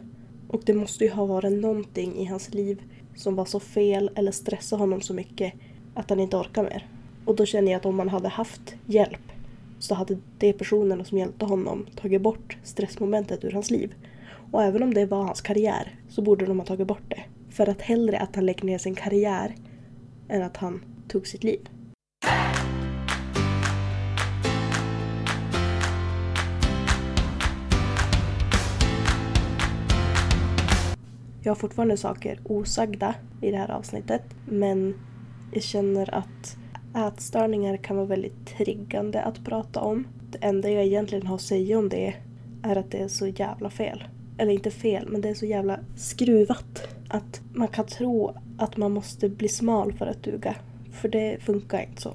Och 0.48 0.62
det 0.66 0.74
måste 0.74 1.04
ju 1.04 1.12
ha 1.12 1.26
varit 1.26 1.62
någonting 1.62 2.16
i 2.16 2.26
hans 2.26 2.54
liv 2.54 2.82
som 3.16 3.36
var 3.36 3.46
så 3.46 3.60
fel 3.60 4.12
eller 4.16 4.32
stressade 4.32 4.82
honom 4.82 5.02
så 5.02 5.14
mycket 5.14 5.54
att 5.94 6.10
han 6.10 6.20
inte 6.20 6.38
orkar 6.38 6.64
mer. 6.64 6.88
Och 7.26 7.36
då 7.36 7.46
känner 7.46 7.72
jag 7.72 7.80
att 7.80 7.86
om 7.86 7.96
man 7.96 8.10
hade 8.10 8.28
haft 8.28 8.76
hjälp 8.86 9.32
så 9.80 9.96
hade 9.96 10.18
de 10.38 10.54
personerna 10.54 11.04
som 11.04 11.18
hjälpte 11.18 11.46
honom 11.46 11.86
tagit 11.96 12.22
bort 12.22 12.58
stressmomentet 12.64 13.44
ur 13.44 13.52
hans 13.52 13.72
liv. 13.72 13.94
Och 14.52 14.64
även 14.64 14.84
om 14.84 14.94
det 14.94 15.06
var 15.06 15.24
hans 15.24 15.42
karriär 15.42 15.96
så 16.10 16.22
borde 16.22 16.46
de 16.46 16.60
ha 16.60 16.66
tagit 16.66 16.88
bort 16.88 17.10
det. 17.10 17.24
För 17.50 17.70
att 17.70 17.82
hellre 17.82 18.20
att 18.20 18.36
han 18.36 18.46
lägger 18.46 18.66
ner 18.66 18.78
sin 18.78 18.96
karriär 18.96 19.56
än 20.30 20.44
att 20.44 20.58
han 20.58 20.82
tog 21.08 21.28
sitt 21.28 21.44
liv. 21.44 21.70
Jag 31.44 31.52
har 31.52 31.56
fortfarande 31.56 31.98
saker 31.98 32.40
osagda 32.44 33.16
i 33.42 33.52
det 33.52 33.58
här 33.58 33.72
avsnittet 33.72 34.24
men 34.46 34.94
jag 35.54 35.64
känner 35.64 36.16
att 36.16 36.58
ätstörningar 37.08 37.78
kan 37.78 37.96
vara 37.96 38.08
väldigt 38.08 38.48
triggande 38.58 39.22
att 39.22 39.46
prata 39.46 39.82
om. 39.82 40.08
Det 40.32 40.38
enda 40.42 40.70
jag 40.70 40.86
egentligen 40.86 41.28
har 41.28 41.36
att 41.36 41.42
säga 41.42 41.78
om 41.78 41.90
det 41.90 42.14
är 42.64 42.76
att 42.76 42.92
det 42.92 42.98
är 42.98 43.08
så 43.08 43.28
jävla 43.28 43.70
fel. 43.70 44.04
Eller 44.40 44.52
inte 44.52 44.72
fel, 44.72 45.08
men 45.10 45.22
det 45.22 45.30
är 45.30 45.34
så 45.34 45.46
jävla 45.46 45.80
skruvat. 45.96 46.88
Att 47.08 47.42
man 47.54 47.68
kan 47.68 47.86
tro 47.86 48.36
att 48.58 48.78
man 48.78 48.92
måste 48.92 49.30
bli 49.30 49.50
smal 49.50 49.94
för 49.94 50.06
att 50.06 50.24
duga. 50.24 50.56
För 50.92 51.10
det 51.10 51.38
funkar 51.42 51.82
inte 51.82 52.02
så. 52.02 52.14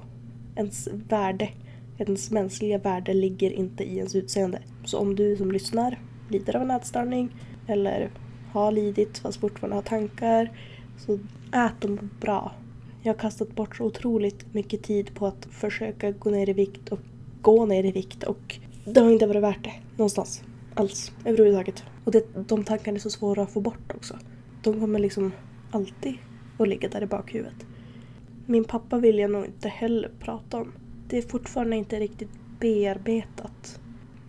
Ens 0.55 0.87
värde, 1.09 1.49
ens 1.97 2.31
mänskliga 2.31 2.77
värde 2.77 3.13
ligger 3.13 3.51
inte 3.51 3.83
i 3.83 3.97
ens 3.97 4.15
utseende. 4.15 4.59
Så 4.85 4.99
om 4.99 5.15
du 5.15 5.37
som 5.37 5.51
lyssnar 5.51 5.99
lider 6.29 6.55
av 6.55 6.61
en 6.61 6.71
ätstörning 6.71 7.29
eller 7.67 8.11
har 8.51 8.71
lidit 8.71 9.17
fast 9.17 9.39
fortfarande 9.39 9.75
har 9.75 9.81
tankar 9.81 10.51
så 10.97 11.19
ät 11.53 11.81
dem 11.81 12.09
bra. 12.21 12.51
Jag 13.01 13.13
har 13.13 13.19
kastat 13.19 13.55
bort 13.55 13.75
så 13.75 13.83
otroligt 13.83 14.53
mycket 14.53 14.83
tid 14.83 15.15
på 15.15 15.27
att 15.27 15.47
försöka 15.51 16.11
gå 16.11 16.29
ner 16.29 16.49
i 16.49 16.53
vikt 16.53 16.89
och 16.89 16.99
gå 17.41 17.65
ner 17.65 17.83
i 17.83 17.91
vikt 17.91 18.23
och 18.23 18.59
det 18.85 18.99
har 18.99 19.11
inte 19.11 19.27
varit 19.27 19.43
värt 19.43 19.63
det 19.63 19.73
någonstans. 19.97 20.43
Alls. 20.73 21.11
Överhuvudtaget. 21.25 21.83
Och 22.05 22.11
det, 22.11 22.25
de 22.47 22.63
tankarna 22.63 22.95
är 22.95 22.99
så 22.99 23.09
svåra 23.09 23.43
att 23.43 23.51
få 23.51 23.61
bort 23.61 23.93
också. 23.95 24.19
De 24.63 24.79
kommer 24.79 24.99
liksom 24.99 25.31
alltid 25.71 26.13
att 26.59 26.67
ligga 26.67 26.89
där 26.89 27.03
i 27.03 27.05
bakhuvudet. 27.05 27.65
Min 28.45 28.63
pappa 28.63 28.97
vill 28.97 29.19
jag 29.19 29.31
nog 29.31 29.45
inte 29.45 29.69
heller 29.69 30.11
prata 30.19 30.57
om. 30.57 30.71
Det 31.07 31.17
är 31.17 31.21
fortfarande 31.21 31.75
inte 31.75 31.99
riktigt 31.99 32.29
bearbetat. 32.59 33.79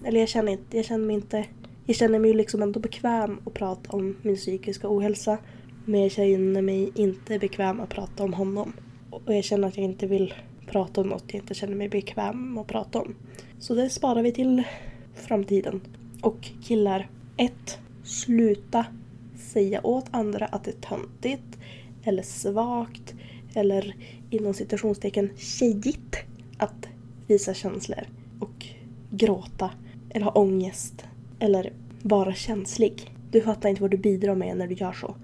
Eller 0.04 0.20
jag 0.20 0.28
känner, 0.28 0.52
inte, 0.52 0.76
jag 0.76 0.86
känner 0.86 1.06
mig 1.06 1.16
inte... 1.16 1.46
Jag 1.86 1.96
känner 1.96 2.18
mig 2.18 2.34
liksom 2.34 2.62
ändå 2.62 2.80
bekväm 2.80 3.38
att 3.46 3.54
prata 3.54 3.96
om 3.96 4.16
min 4.22 4.36
psykiska 4.36 4.88
ohälsa. 4.88 5.38
Men 5.84 6.00
jag 6.00 6.10
känner 6.10 6.62
mig 6.62 6.92
inte 6.94 7.38
bekväm 7.38 7.80
att 7.80 7.88
prata 7.88 8.24
om 8.24 8.32
honom. 8.32 8.72
Och 9.10 9.34
jag 9.34 9.44
känner 9.44 9.68
att 9.68 9.76
jag 9.76 9.84
inte 9.84 10.06
vill 10.06 10.34
prata 10.66 11.00
om 11.00 11.08
något 11.08 11.24
jag 11.26 11.42
inte 11.42 11.54
känner 11.54 11.76
mig 11.76 11.88
bekväm 11.88 12.58
att 12.58 12.66
prata 12.66 13.00
om. 13.00 13.14
Så 13.58 13.74
det 13.74 13.90
sparar 13.90 14.22
vi 14.22 14.32
till 14.32 14.62
framtiden. 15.14 15.80
Och 16.22 16.50
killar, 16.64 17.08
1. 17.36 17.78
Sluta 18.04 18.86
säga 19.36 19.86
åt 19.86 20.04
andra 20.10 20.46
att 20.46 20.64
det 20.64 20.70
är 20.70 20.88
töntigt 20.88 21.58
eller 22.02 22.22
svagt 22.22 23.14
eller 23.54 23.96
inom 24.30 24.54
citationstecken 24.54 25.30
tjejigt 25.36 26.16
att 26.58 26.88
visa 27.26 27.54
känslor 27.54 28.04
och 28.40 28.66
gråta 29.10 29.70
eller 30.10 30.24
ha 30.24 30.32
ångest 30.32 31.04
eller 31.38 31.72
vara 32.02 32.34
känslig. 32.34 33.12
Du 33.30 33.40
fattar 33.40 33.68
inte 33.68 33.82
vad 33.82 33.90
du 33.90 33.96
bidrar 33.96 34.34
med 34.34 34.56
när 34.56 34.66
du 34.66 34.74
gör 34.74 34.92
så. 34.92 35.16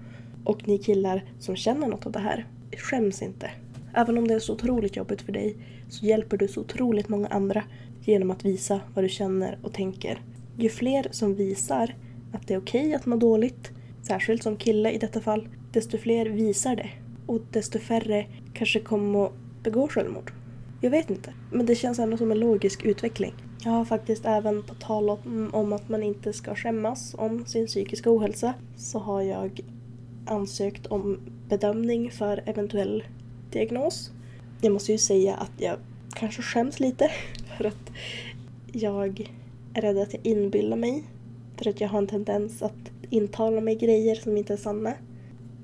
Och 0.43 0.67
ni 0.67 0.77
killar 0.77 1.23
som 1.39 1.55
känner 1.55 1.87
något 1.87 2.05
av 2.05 2.11
det 2.11 2.19
här, 2.19 2.47
skäms 2.77 3.21
inte. 3.21 3.51
Även 3.93 4.17
om 4.17 4.27
det 4.27 4.33
är 4.33 4.39
så 4.39 4.53
otroligt 4.53 4.95
jobbigt 4.95 5.21
för 5.21 5.31
dig 5.31 5.57
så 5.89 6.05
hjälper 6.05 6.37
du 6.37 6.47
så 6.47 6.61
otroligt 6.61 7.09
många 7.09 7.27
andra 7.27 7.63
genom 8.01 8.31
att 8.31 8.45
visa 8.45 8.81
vad 8.93 9.03
du 9.03 9.09
känner 9.09 9.57
och 9.61 9.73
tänker. 9.73 10.21
Ju 10.57 10.69
fler 10.69 11.07
som 11.11 11.35
visar 11.35 11.95
att 12.33 12.47
det 12.47 12.53
är 12.53 12.59
okej 12.59 12.81
okay 12.81 12.93
att 12.93 13.05
må 13.05 13.15
dåligt, 13.15 13.71
särskilt 14.01 14.43
som 14.43 14.55
kille 14.55 14.91
i 14.91 14.97
detta 14.97 15.21
fall, 15.21 15.47
desto 15.71 15.97
fler 15.97 16.25
visar 16.25 16.75
det. 16.75 16.89
Och 17.25 17.41
desto 17.51 17.79
färre 17.79 18.25
kanske 18.53 18.79
kommer 18.79 19.25
att 19.25 19.33
begå 19.63 19.87
självmord. 19.87 20.31
Jag 20.81 20.91
vet 20.91 21.09
inte, 21.09 21.33
men 21.51 21.65
det 21.65 21.75
känns 21.75 21.99
ändå 21.99 22.17
som 22.17 22.31
en 22.31 22.39
logisk 22.39 22.83
utveckling. 22.85 23.33
Jag 23.63 23.71
har 23.71 23.85
faktiskt 23.85 24.25
även 24.25 24.63
på 24.63 24.73
tal 24.73 25.09
om 25.51 25.73
att 25.73 25.89
man 25.89 26.03
inte 26.03 26.33
ska 26.33 26.55
skämmas 26.55 27.15
om 27.17 27.45
sin 27.45 27.67
psykiska 27.67 28.11
ohälsa 28.11 28.53
så 28.77 28.99
har 28.99 29.21
jag 29.21 29.59
ansökt 30.25 30.85
om 30.85 31.19
bedömning 31.49 32.11
för 32.11 32.43
eventuell 32.45 33.03
diagnos. 33.51 34.11
Jag 34.61 34.73
måste 34.73 34.91
ju 34.91 34.97
säga 34.97 35.35
att 35.35 35.51
jag 35.57 35.77
kanske 36.15 36.41
skäms 36.41 36.79
lite 36.79 37.11
för 37.57 37.65
att 37.65 37.91
jag 38.71 39.29
är 39.73 39.81
rädd 39.81 39.97
att 39.97 40.13
jag 40.13 40.25
inbillar 40.25 40.77
mig. 40.77 41.03
För 41.63 41.69
att 41.69 41.81
jag 41.81 41.89
har 41.89 41.97
en 41.97 42.07
tendens 42.07 42.61
att 42.61 42.91
intala 43.09 43.61
mig 43.61 43.75
grejer 43.75 44.15
som 44.15 44.37
inte 44.37 44.53
är 44.53 44.57
sanna. 44.57 44.93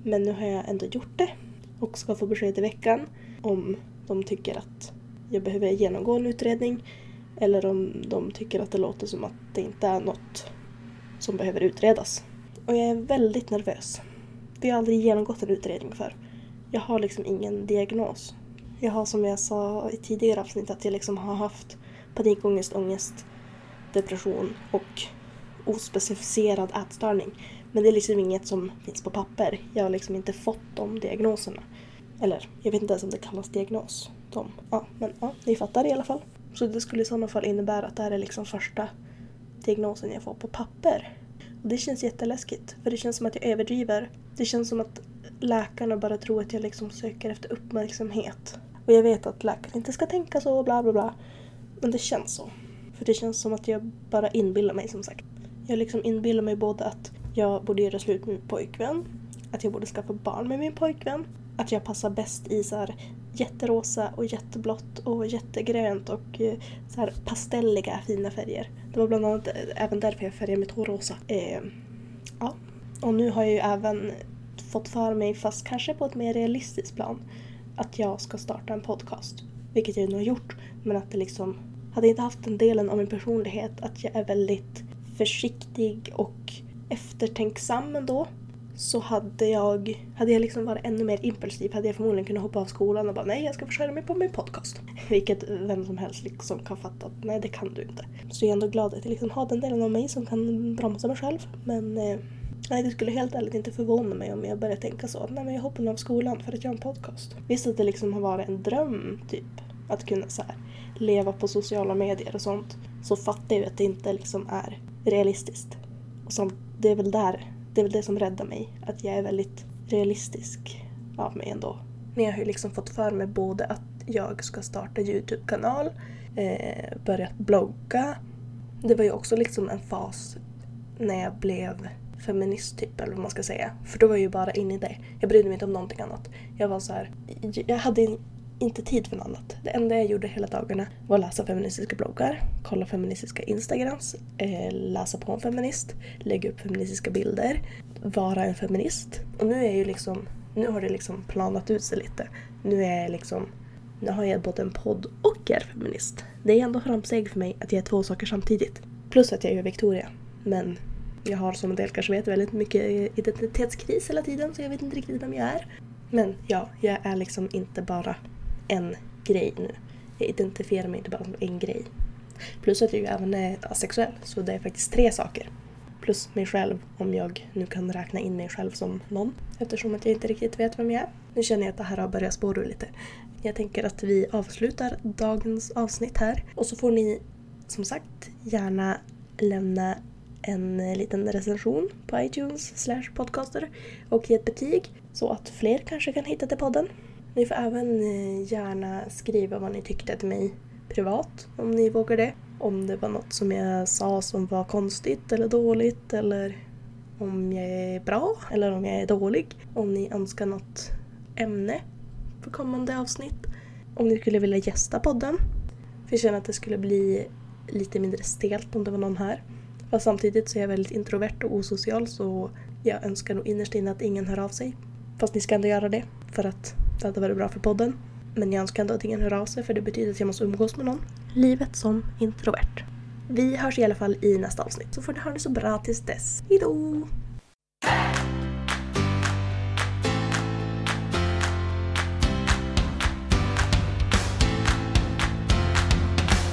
Men 0.04 0.24
nu 0.24 0.32
har 0.32 0.48
jag 0.48 0.70
ändå 0.70 0.86
gjort 0.86 1.18
det 1.18 1.30
och 1.80 1.98
ska 1.98 2.16
få 2.16 2.26
besked 2.26 2.58
i 2.58 2.62
veckan 2.62 3.00
om 3.42 3.76
de 4.08 4.24
tycker 4.24 4.58
att 4.58 4.94
jag 5.30 5.44
behöver 5.44 5.70
genomgå 5.70 6.16
en 6.16 6.26
utredning 6.26 6.84
eller 7.38 7.66
om 7.66 7.94
de 8.08 8.32
tycker 8.32 8.60
att 8.60 8.72
det 8.72 8.78
låter 8.78 9.08
som 9.08 9.24
att 9.24 9.32
det 9.54 9.62
inte 9.62 9.88
är 9.88 10.00
något 10.00 10.52
som 11.20 11.38
behöver 11.38 11.64
utredas. 11.64 12.24
Och 12.66 12.76
jag 12.76 12.86
är 12.90 12.96
väldigt 12.96 13.50
nervös. 13.50 14.02
Vi 14.62 14.70
har 14.70 14.78
aldrig 14.78 15.00
genomgått 15.00 15.44
en 15.44 15.50
utredning 15.50 15.92
för. 15.92 16.16
Jag 16.72 16.82
har 16.82 17.00
liksom 17.00 17.26
ingen 17.26 17.66
diagnos. 17.66 18.36
Jag 18.80 18.92
har 18.92 19.06
som 19.06 19.26
jag 19.26 19.40
sa 19.40 19.90
i 19.90 19.98
tidigare 19.98 20.42
avsnitt 20.42 20.70
att 20.70 20.86
jag 20.86 20.92
liksom 20.92 21.18
har 21.18 21.36
haft 21.36 21.78
panikångest, 22.16 22.76
ångest, 22.76 23.26
depression 23.94 24.54
och 24.72 25.19
ospecificerad 25.66 26.72
ätstörning. 26.76 27.32
Men 27.72 27.84
det 27.84 27.90
är 27.90 27.94
liksom 27.94 28.20
inget 28.20 28.48
som 28.48 28.72
finns 28.86 29.04
på 29.04 29.10
papper. 29.10 29.62
Jag 29.74 29.84
har 29.84 29.90
liksom 29.90 30.16
inte 30.16 30.34
fått 30.34 30.60
de 30.76 31.00
diagnoserna. 31.00 31.64
Eller, 32.22 32.50
jag 32.64 32.72
vet 32.72 32.82
inte 32.82 32.94
ens 32.94 33.04
om 33.04 33.10
det 33.10 33.18
kallas 33.18 33.50
diagnos. 33.50 34.12
De. 34.34 34.52
Ja, 34.72 34.86
men 35.00 35.14
ja, 35.20 35.34
ni 35.46 35.56
fattar 35.56 35.86
i 35.86 35.92
alla 35.92 36.04
fall. 36.04 36.22
Så 36.54 36.68
det 36.68 36.82
skulle 36.82 37.02
i 37.02 37.06
sådana 37.06 37.28
fall 37.28 37.46
innebära 37.46 37.88
att 37.88 37.96
det 37.96 38.04
här 38.04 38.12
är 38.12 38.18
liksom 38.18 38.46
första 38.46 38.90
diagnosen 39.66 40.12
jag 40.12 40.24
får 40.24 40.34
på 40.34 40.48
papper. 40.48 41.18
Och 41.64 41.70
det 41.70 41.78
känns 41.78 42.04
jätteläskigt, 42.04 42.76
för 42.84 42.92
det 42.92 42.98
känns 42.98 43.18
som 43.18 43.26
att 43.26 43.36
jag 43.36 43.46
överdriver. 43.46 44.10
Det 44.38 44.46
känns 44.46 44.70
som 44.70 44.80
att 44.80 45.02
läkarna 45.40 45.98
bara 45.98 46.18
tror 46.18 46.42
att 46.42 46.54
jag 46.54 46.62
liksom 46.62 46.90
söker 46.90 47.30
efter 47.30 47.52
uppmärksamhet. 47.52 48.60
Och 48.86 48.94
jag 48.94 49.04
vet 49.04 49.26
att 49.26 49.44
läkaren 49.44 49.78
inte 49.78 49.92
ska 49.92 50.06
tänka 50.06 50.42
så, 50.42 50.64
bla 50.64 50.84
bla 50.84 50.92
bla. 50.92 51.14
Men 51.82 51.92
det 51.92 51.98
känns 51.98 52.36
så. 52.36 52.50
För 52.98 53.06
det 53.06 53.14
känns 53.14 53.42
som 53.42 53.54
att 53.54 53.68
jag 53.68 53.92
bara 54.10 54.30
inbillar 54.30 54.74
mig 54.74 54.88
som 54.88 55.04
sagt. 55.04 55.26
Jag 55.70 55.80
liksom 55.80 56.02
inbillar 56.04 56.44
mig 56.44 56.56
både 56.56 56.86
att 56.86 57.12
jag 57.34 57.64
borde 57.64 57.84
göra 57.84 58.00
slut 58.00 58.26
med 58.26 58.36
min 58.36 58.48
pojkvän, 58.48 59.06
att 59.52 59.64
jag 59.64 59.74
borde 59.74 59.86
skaffa 59.86 60.14
barn 60.14 60.48
med 60.48 60.60
min 60.60 60.74
pojkvän, 60.74 61.26
att 61.58 61.72
jag 61.72 61.84
passar 61.84 62.10
bäst 62.10 62.52
i 62.52 62.64
så 62.64 62.76
här 62.76 62.96
jätterosa 63.34 64.14
och 64.16 64.26
jätteblått 64.26 65.00
och 65.00 65.28
jättegrönt 65.28 66.10
och 66.10 66.42
eh, 66.42 66.54
så 66.88 67.02
här 67.02 67.14
pastelliga 67.26 68.00
fina 68.08 68.32
färger. 68.32 68.70
Det 68.94 69.00
var 69.00 69.08
bland 69.08 69.26
annat 69.26 69.48
eh, 69.48 69.54
även 69.84 70.00
därför 70.00 70.24
jag 70.24 70.34
färgade 70.34 70.60
mitt 70.60 70.72
hår 70.72 70.86
rosa. 70.86 71.16
Eh, 71.28 71.60
ja. 72.40 72.56
Och 73.02 73.14
nu 73.14 73.30
har 73.30 73.44
jag 73.44 73.52
ju 73.52 73.60
även 73.60 74.12
fått 74.72 74.88
för 74.88 75.14
mig, 75.14 75.34
fast 75.34 75.68
kanske 75.68 75.94
på 75.94 76.06
ett 76.06 76.16
mer 76.16 76.34
realistiskt 76.34 76.96
plan, 76.96 77.22
att 77.76 78.00
jag 78.00 78.22
ska 78.22 78.38
starta 78.38 78.74
en 78.74 78.82
podcast. 78.82 79.44
Vilket 79.74 79.98
jag 79.98 80.10
nu 80.10 80.16
har 80.16 80.24
gjort, 80.24 80.56
men 80.84 80.98
att 80.98 81.12
det 81.12 81.18
liksom 81.18 81.58
hade 81.94 82.08
inte 82.08 82.22
haft 82.22 82.44
den 82.44 82.58
delen 82.58 82.90
av 82.90 82.98
min 82.98 83.08
personlighet 83.08 83.82
att 83.82 84.04
jag 84.04 84.16
är 84.16 84.26
väldigt 84.26 84.89
försiktig 85.20 86.12
och 86.16 86.54
eftertänksam 86.90 87.96
ändå 87.96 88.28
så 88.76 89.00
hade 89.00 89.48
jag, 89.48 90.08
hade 90.16 90.32
jag 90.32 90.42
liksom 90.42 90.66
varit 90.66 90.86
ännu 90.86 91.04
mer 91.04 91.26
impulsiv 91.26 91.74
hade 91.74 91.88
jag 91.88 91.96
förmodligen 91.96 92.26
kunnat 92.26 92.44
hoppa 92.44 92.60
av 92.60 92.66
skolan 92.66 93.10
och 93.10 93.16
bara 93.16 93.26
nej 93.26 93.44
jag 93.44 93.56
ska 93.56 93.66
försörja 93.66 93.92
mig 93.92 94.04
på 94.04 94.16
min 94.16 94.32
podcast. 94.32 94.82
Vilket 95.10 95.44
vem 95.50 95.86
som 95.86 95.98
helst 95.98 96.24
liksom 96.24 96.60
kan 96.60 96.78
fatta 96.78 97.06
att 97.06 97.24
nej 97.24 97.40
det 97.42 97.48
kan 97.48 97.74
du 97.74 97.82
inte. 97.82 98.06
Så 98.30 98.46
jag 98.46 98.50
är 98.50 98.54
ändå 98.54 98.68
glad 98.68 98.94
att 98.94 99.06
jag 99.06 99.10
liksom 99.10 99.30
har 99.30 99.46
den 99.46 99.60
delen 99.60 99.82
av 99.82 99.92
mig 99.92 100.10
som 100.10 100.26
kan 100.26 100.76
bromsa 100.76 101.08
mig 101.08 101.18
själv. 101.18 101.48
Men 101.64 101.98
eh, 101.98 102.20
nej 102.70 102.84
det 102.84 102.90
skulle 102.90 103.12
helt 103.12 103.36
ärligt 103.36 103.54
inte 103.54 103.72
förvåna 103.72 104.16
mig 104.16 104.34
om 104.34 104.46
jag 104.46 104.60
började 104.60 104.82
tänka 104.82 105.08
så. 105.08 105.20
att 105.20 105.30
Nej 105.30 105.44
men 105.44 105.54
jag 105.54 105.62
hoppar 105.62 105.88
av 105.88 105.96
skolan 105.96 106.44
för 106.44 106.54
att 106.54 106.64
göra 106.64 106.74
en 106.74 106.80
podcast. 106.80 107.36
Visst 107.48 107.68
att 107.68 107.78
det 107.78 107.84
liksom 107.84 108.14
har 108.14 108.22
varit 108.22 108.48
en 108.48 108.64
dröm 108.64 109.20
typ. 109.30 109.62
Att 109.90 110.06
kunna 110.06 110.28
så 110.28 110.42
här, 110.42 110.56
leva 110.98 111.32
på 111.34 111.48
sociala 111.48 111.96
medier 111.96 112.36
och 112.36 112.42
sånt. 112.42 112.78
Så 113.04 113.16
fattar 113.16 113.56
jag 113.56 113.60
ju 113.60 113.66
att 113.66 113.78
det 113.78 113.84
inte 113.84 114.14
liksom 114.14 114.48
är 114.52 114.80
realistiskt. 115.10 115.78
Och 116.26 116.34
som, 116.34 116.52
det 116.80 116.90
är 116.90 116.96
väl 116.96 117.12
där 117.12 117.54
det 117.74 117.82
är 117.82 117.84
väl 117.84 117.92
det 117.92 118.04
som 118.04 118.20
räddar 118.20 118.46
mig. 118.46 118.70
Att 118.86 119.04
jag 119.04 119.14
är 119.14 119.24
väldigt 119.24 119.66
realistisk 119.88 120.86
av 121.18 121.38
mig 121.38 121.50
ändå. 121.50 121.80
Men 122.16 122.26
jag 122.26 122.32
har 122.32 122.40
ju 122.40 122.46
liksom 122.46 122.72
fått 122.72 122.90
för 122.90 123.12
mig 123.12 123.28
både 123.28 123.66
att 123.66 123.82
jag 124.06 124.44
ska 124.44 124.62
starta 124.62 125.02
Youtube-kanal, 125.02 125.90
eh, 126.36 126.98
börjat 127.06 127.38
blogga. 127.38 128.18
Det 128.84 128.96
var 128.96 129.04
ju 129.04 129.12
också 129.12 129.36
liksom 129.36 129.70
en 129.70 129.80
fas 129.80 130.38
när 130.98 131.24
jag 131.24 131.34
blev 131.34 131.88
feminist 132.26 132.78
typ 132.78 133.02
eller 133.02 133.12
vad 133.12 133.22
man 133.22 133.32
ska 133.32 133.44
säga. 133.44 133.72
För 133.86 134.00
då 134.00 134.08
var 134.08 134.16
jag 134.16 134.22
ju 134.22 134.30
bara 134.30 134.52
inne 134.52 134.74
i 134.74 134.78
det. 134.78 134.98
Jag 135.20 135.30
brydde 135.30 135.44
mig 135.44 135.54
inte 135.54 135.66
om 135.66 135.74
någonting 135.74 136.02
annat. 136.02 136.30
Jag 136.58 136.68
var 136.68 136.80
så 136.80 136.94
här, 136.94 137.12
jag 137.68 137.78
hade 137.78 138.18
inte 138.60 138.82
tid 138.82 139.08
för 139.08 139.16
något 139.16 139.26
annat. 139.26 139.58
Det 139.64 139.70
enda 139.70 139.96
jag 139.96 140.06
gjorde 140.06 140.28
hela 140.28 140.48
dagarna 140.48 140.88
var 141.08 141.16
att 141.16 141.22
läsa 141.22 141.46
feministiska 141.46 141.96
bloggar, 141.96 142.42
kolla 142.64 142.86
feministiska 142.86 143.44
instagrams, 143.44 144.16
eh, 144.38 144.72
läsa 144.72 145.18
på 145.18 145.32
en 145.32 145.40
feminist, 145.40 145.96
lägga 146.20 146.50
upp 146.50 146.60
feministiska 146.60 147.12
bilder, 147.12 147.62
vara 148.02 148.46
en 148.46 148.56
feminist. 148.56 149.22
Och 149.40 149.46
nu 149.46 149.66
är 149.66 149.76
ju 149.76 149.86
liksom, 149.86 150.28
nu 150.56 150.68
har 150.68 150.82
det 150.82 150.90
liksom 150.90 151.24
planat 151.28 151.70
ut 151.70 151.84
sig 151.84 151.98
lite. 151.98 152.28
Nu 152.64 152.84
är 152.84 153.02
jag 153.02 153.12
liksom, 153.12 153.48
nu 154.02 154.12
har 154.12 154.24
jag 154.24 154.42
både 154.42 154.62
en 154.62 154.72
podd 154.72 155.06
och 155.22 155.52
är 155.52 155.60
feminist. 155.60 156.26
Det 156.44 156.60
är 156.60 156.64
ändå 156.64 156.80
framsteg 156.80 157.30
för 157.30 157.40
mig 157.40 157.58
att 157.60 157.72
jag 157.72 157.80
är 157.80 157.86
två 157.86 158.04
saker 158.04 158.28
samtidigt. 158.28 158.82
Plus 159.10 159.34
att 159.34 159.44
jag 159.44 159.54
är 159.54 159.64
Victoria. 159.64 160.10
Men 160.44 160.80
jag 161.24 161.38
har 161.38 161.54
som 161.54 161.70
en 161.70 161.76
del 161.76 161.90
kanske 161.90 162.12
vet 162.12 162.28
väldigt 162.28 162.52
mycket 162.52 162.84
identitetskris 163.20 164.10
hela 164.10 164.22
tiden 164.22 164.56
så 164.56 164.62
jag 164.62 164.70
vet 164.70 164.82
inte 164.82 164.96
riktigt 164.96 165.24
vem 165.24 165.34
jag 165.34 165.48
är. 165.48 165.68
Men 166.12 166.36
ja, 166.48 166.70
jag 166.82 166.98
är 167.04 167.16
liksom 167.16 167.50
inte 167.52 167.82
bara 167.82 168.16
en 168.70 168.96
grej 169.24 169.54
nu. 169.58 169.72
Jag 170.18 170.30
identifierar 170.30 170.88
mig 170.88 170.98
inte 170.98 171.10
bara 171.10 171.24
som 171.24 171.36
en 171.40 171.60
grej. 171.60 171.84
Plus 172.62 172.82
att 172.82 172.94
jag 172.94 173.02
ju 173.02 173.08
även 173.08 173.34
är 173.34 173.58
asexuell, 173.62 174.12
så 174.24 174.42
det 174.42 174.54
är 174.54 174.60
faktiskt 174.60 174.94
tre 174.94 175.12
saker. 175.12 175.50
Plus 176.02 176.30
mig 176.34 176.46
själv, 176.46 176.80
om 176.98 177.14
jag 177.14 177.50
nu 177.54 177.66
kan 177.66 177.94
räkna 177.94 178.20
in 178.20 178.38
mig 178.38 178.50
själv 178.50 178.72
som 178.72 179.02
någon. 179.10 179.36
Eftersom 179.60 179.96
att 179.96 180.06
jag 180.06 180.14
inte 180.14 180.28
riktigt 180.28 180.60
vet 180.60 180.80
vem 180.80 180.92
jag 180.92 181.02
är. 181.02 181.10
Nu 181.34 181.44
känner 181.44 181.64
jag 181.64 181.70
att 181.70 181.78
det 181.78 181.84
här 181.84 181.98
har 181.98 182.08
börjat 182.08 182.34
spåra 182.34 182.62
lite. 182.62 182.88
Jag 183.42 183.56
tänker 183.56 183.84
att 183.84 184.04
vi 184.04 184.26
avslutar 184.32 184.98
dagens 185.04 185.72
avsnitt 185.72 186.18
här. 186.18 186.44
Och 186.56 186.66
så 186.66 186.76
får 186.76 186.92
ni 186.92 187.20
som 187.68 187.86
sagt 187.86 188.30
gärna 188.44 188.98
lämna 189.38 189.98
en 190.42 190.94
liten 190.94 191.32
recension 191.32 191.90
på 192.08 192.20
iTunes 192.20 192.84
slash 192.84 193.04
podcaster 193.16 193.70
och 194.10 194.30
ge 194.30 194.36
ett 194.36 194.46
betyg 194.46 194.92
så 195.14 195.30
att 195.30 195.50
fler 195.50 195.78
kanske 195.78 196.14
kan 196.14 196.26
hitta 196.26 196.48
till 196.48 196.58
podden. 196.58 196.88
Ni 197.40 197.46
får 197.46 197.56
även 197.56 198.02
eh, 198.02 198.52
gärna 198.54 199.10
skriva 199.10 199.60
vad 199.60 199.72
ni 199.72 199.82
tyckte 199.82 200.18
till 200.18 200.28
mig 200.28 200.54
privat 200.90 201.48
om 201.58 201.72
ni 201.72 201.90
vågar 201.90 202.18
det. 202.18 202.34
Om 202.60 202.88
det 202.88 202.96
var 202.96 203.10
något 203.10 203.34
som 203.34 203.52
jag 203.52 203.88
sa 203.88 204.22
som 204.22 204.46
var 204.46 204.64
konstigt 204.64 205.32
eller 205.32 205.48
dåligt 205.48 206.14
eller 206.14 206.58
om 207.20 207.54
jag 207.54 207.66
är 207.70 208.00
bra 208.00 208.36
eller 208.52 208.72
om 208.72 208.86
jag 208.86 209.02
är 209.02 209.08
dålig. 209.08 209.48
Om 209.74 209.94
ni 209.94 210.10
önskar 210.12 210.46
något 210.46 210.90
ämne 211.36 211.82
för 212.42 212.52
kommande 212.52 213.00
avsnitt. 213.00 213.48
Om 213.96 214.08
ni 214.08 214.18
skulle 214.18 214.40
vilja 214.40 214.58
gästa 214.58 215.00
podden. 215.00 215.38
För 216.06 216.14
jag 216.14 216.20
känner 216.20 216.38
att 216.38 216.46
det 216.46 216.54
skulle 216.54 216.78
bli 216.78 217.28
lite 217.68 218.00
mindre 218.00 218.24
stelt 218.24 218.76
om 218.76 218.84
det 218.84 218.92
var 218.92 218.98
någon 218.98 219.18
här. 219.18 219.44
Fast 219.92 220.04
samtidigt 220.04 220.50
så 220.50 220.58
är 220.58 220.62
jag 220.62 220.68
väldigt 220.68 220.92
introvert 220.92 221.44
och 221.44 221.56
osocial 221.56 222.08
så 222.08 222.50
jag 222.84 223.04
önskar 223.04 223.36
nog 223.36 223.48
innerst 223.48 223.76
inne 223.76 223.92
att 223.92 224.02
ingen 224.02 224.28
hör 224.28 224.40
av 224.40 224.50
sig. 224.50 224.76
Fast 225.20 225.36
ni 225.36 225.42
ska 225.42 225.56
ändå 225.56 225.68
göra 225.68 225.90
det 225.90 226.04
för 226.32 226.46
att 226.46 226.76
det 227.00 227.08
hade 227.08 227.20
varit 227.20 227.38
bra 227.38 227.50
för 227.50 227.60
podden. 227.60 227.94
Men 228.36 228.54
jag 228.54 228.62
önskar 228.62 228.84
ändå 228.84 228.94
att 228.94 229.04
ingen 229.04 229.22
hör 229.22 229.34
av 229.34 229.46
sig 229.46 229.64
för 229.64 229.74
det 229.74 229.82
betyder 229.82 230.12
att 230.12 230.20
jag 230.20 230.28
måste 230.28 230.44
umgås 230.44 230.78
med 230.78 230.86
någon. 230.86 231.02
Livet 231.36 231.76
som 231.76 232.06
introvert. 232.20 232.84
Vi 233.30 233.56
hörs 233.56 233.80
i 233.80 233.84
alla 233.84 233.96
fall 233.96 234.16
i 234.22 234.38
nästa 234.38 234.64
avsnitt 234.64 234.94
så 234.94 235.02
får 235.02 235.14
ni 235.14 235.20
ha 235.20 235.32
det 235.32 235.40
så 235.40 235.50
bra 235.50 235.78
tills 235.78 236.02
dess. 236.02 236.44
Hejdå! 236.50 237.08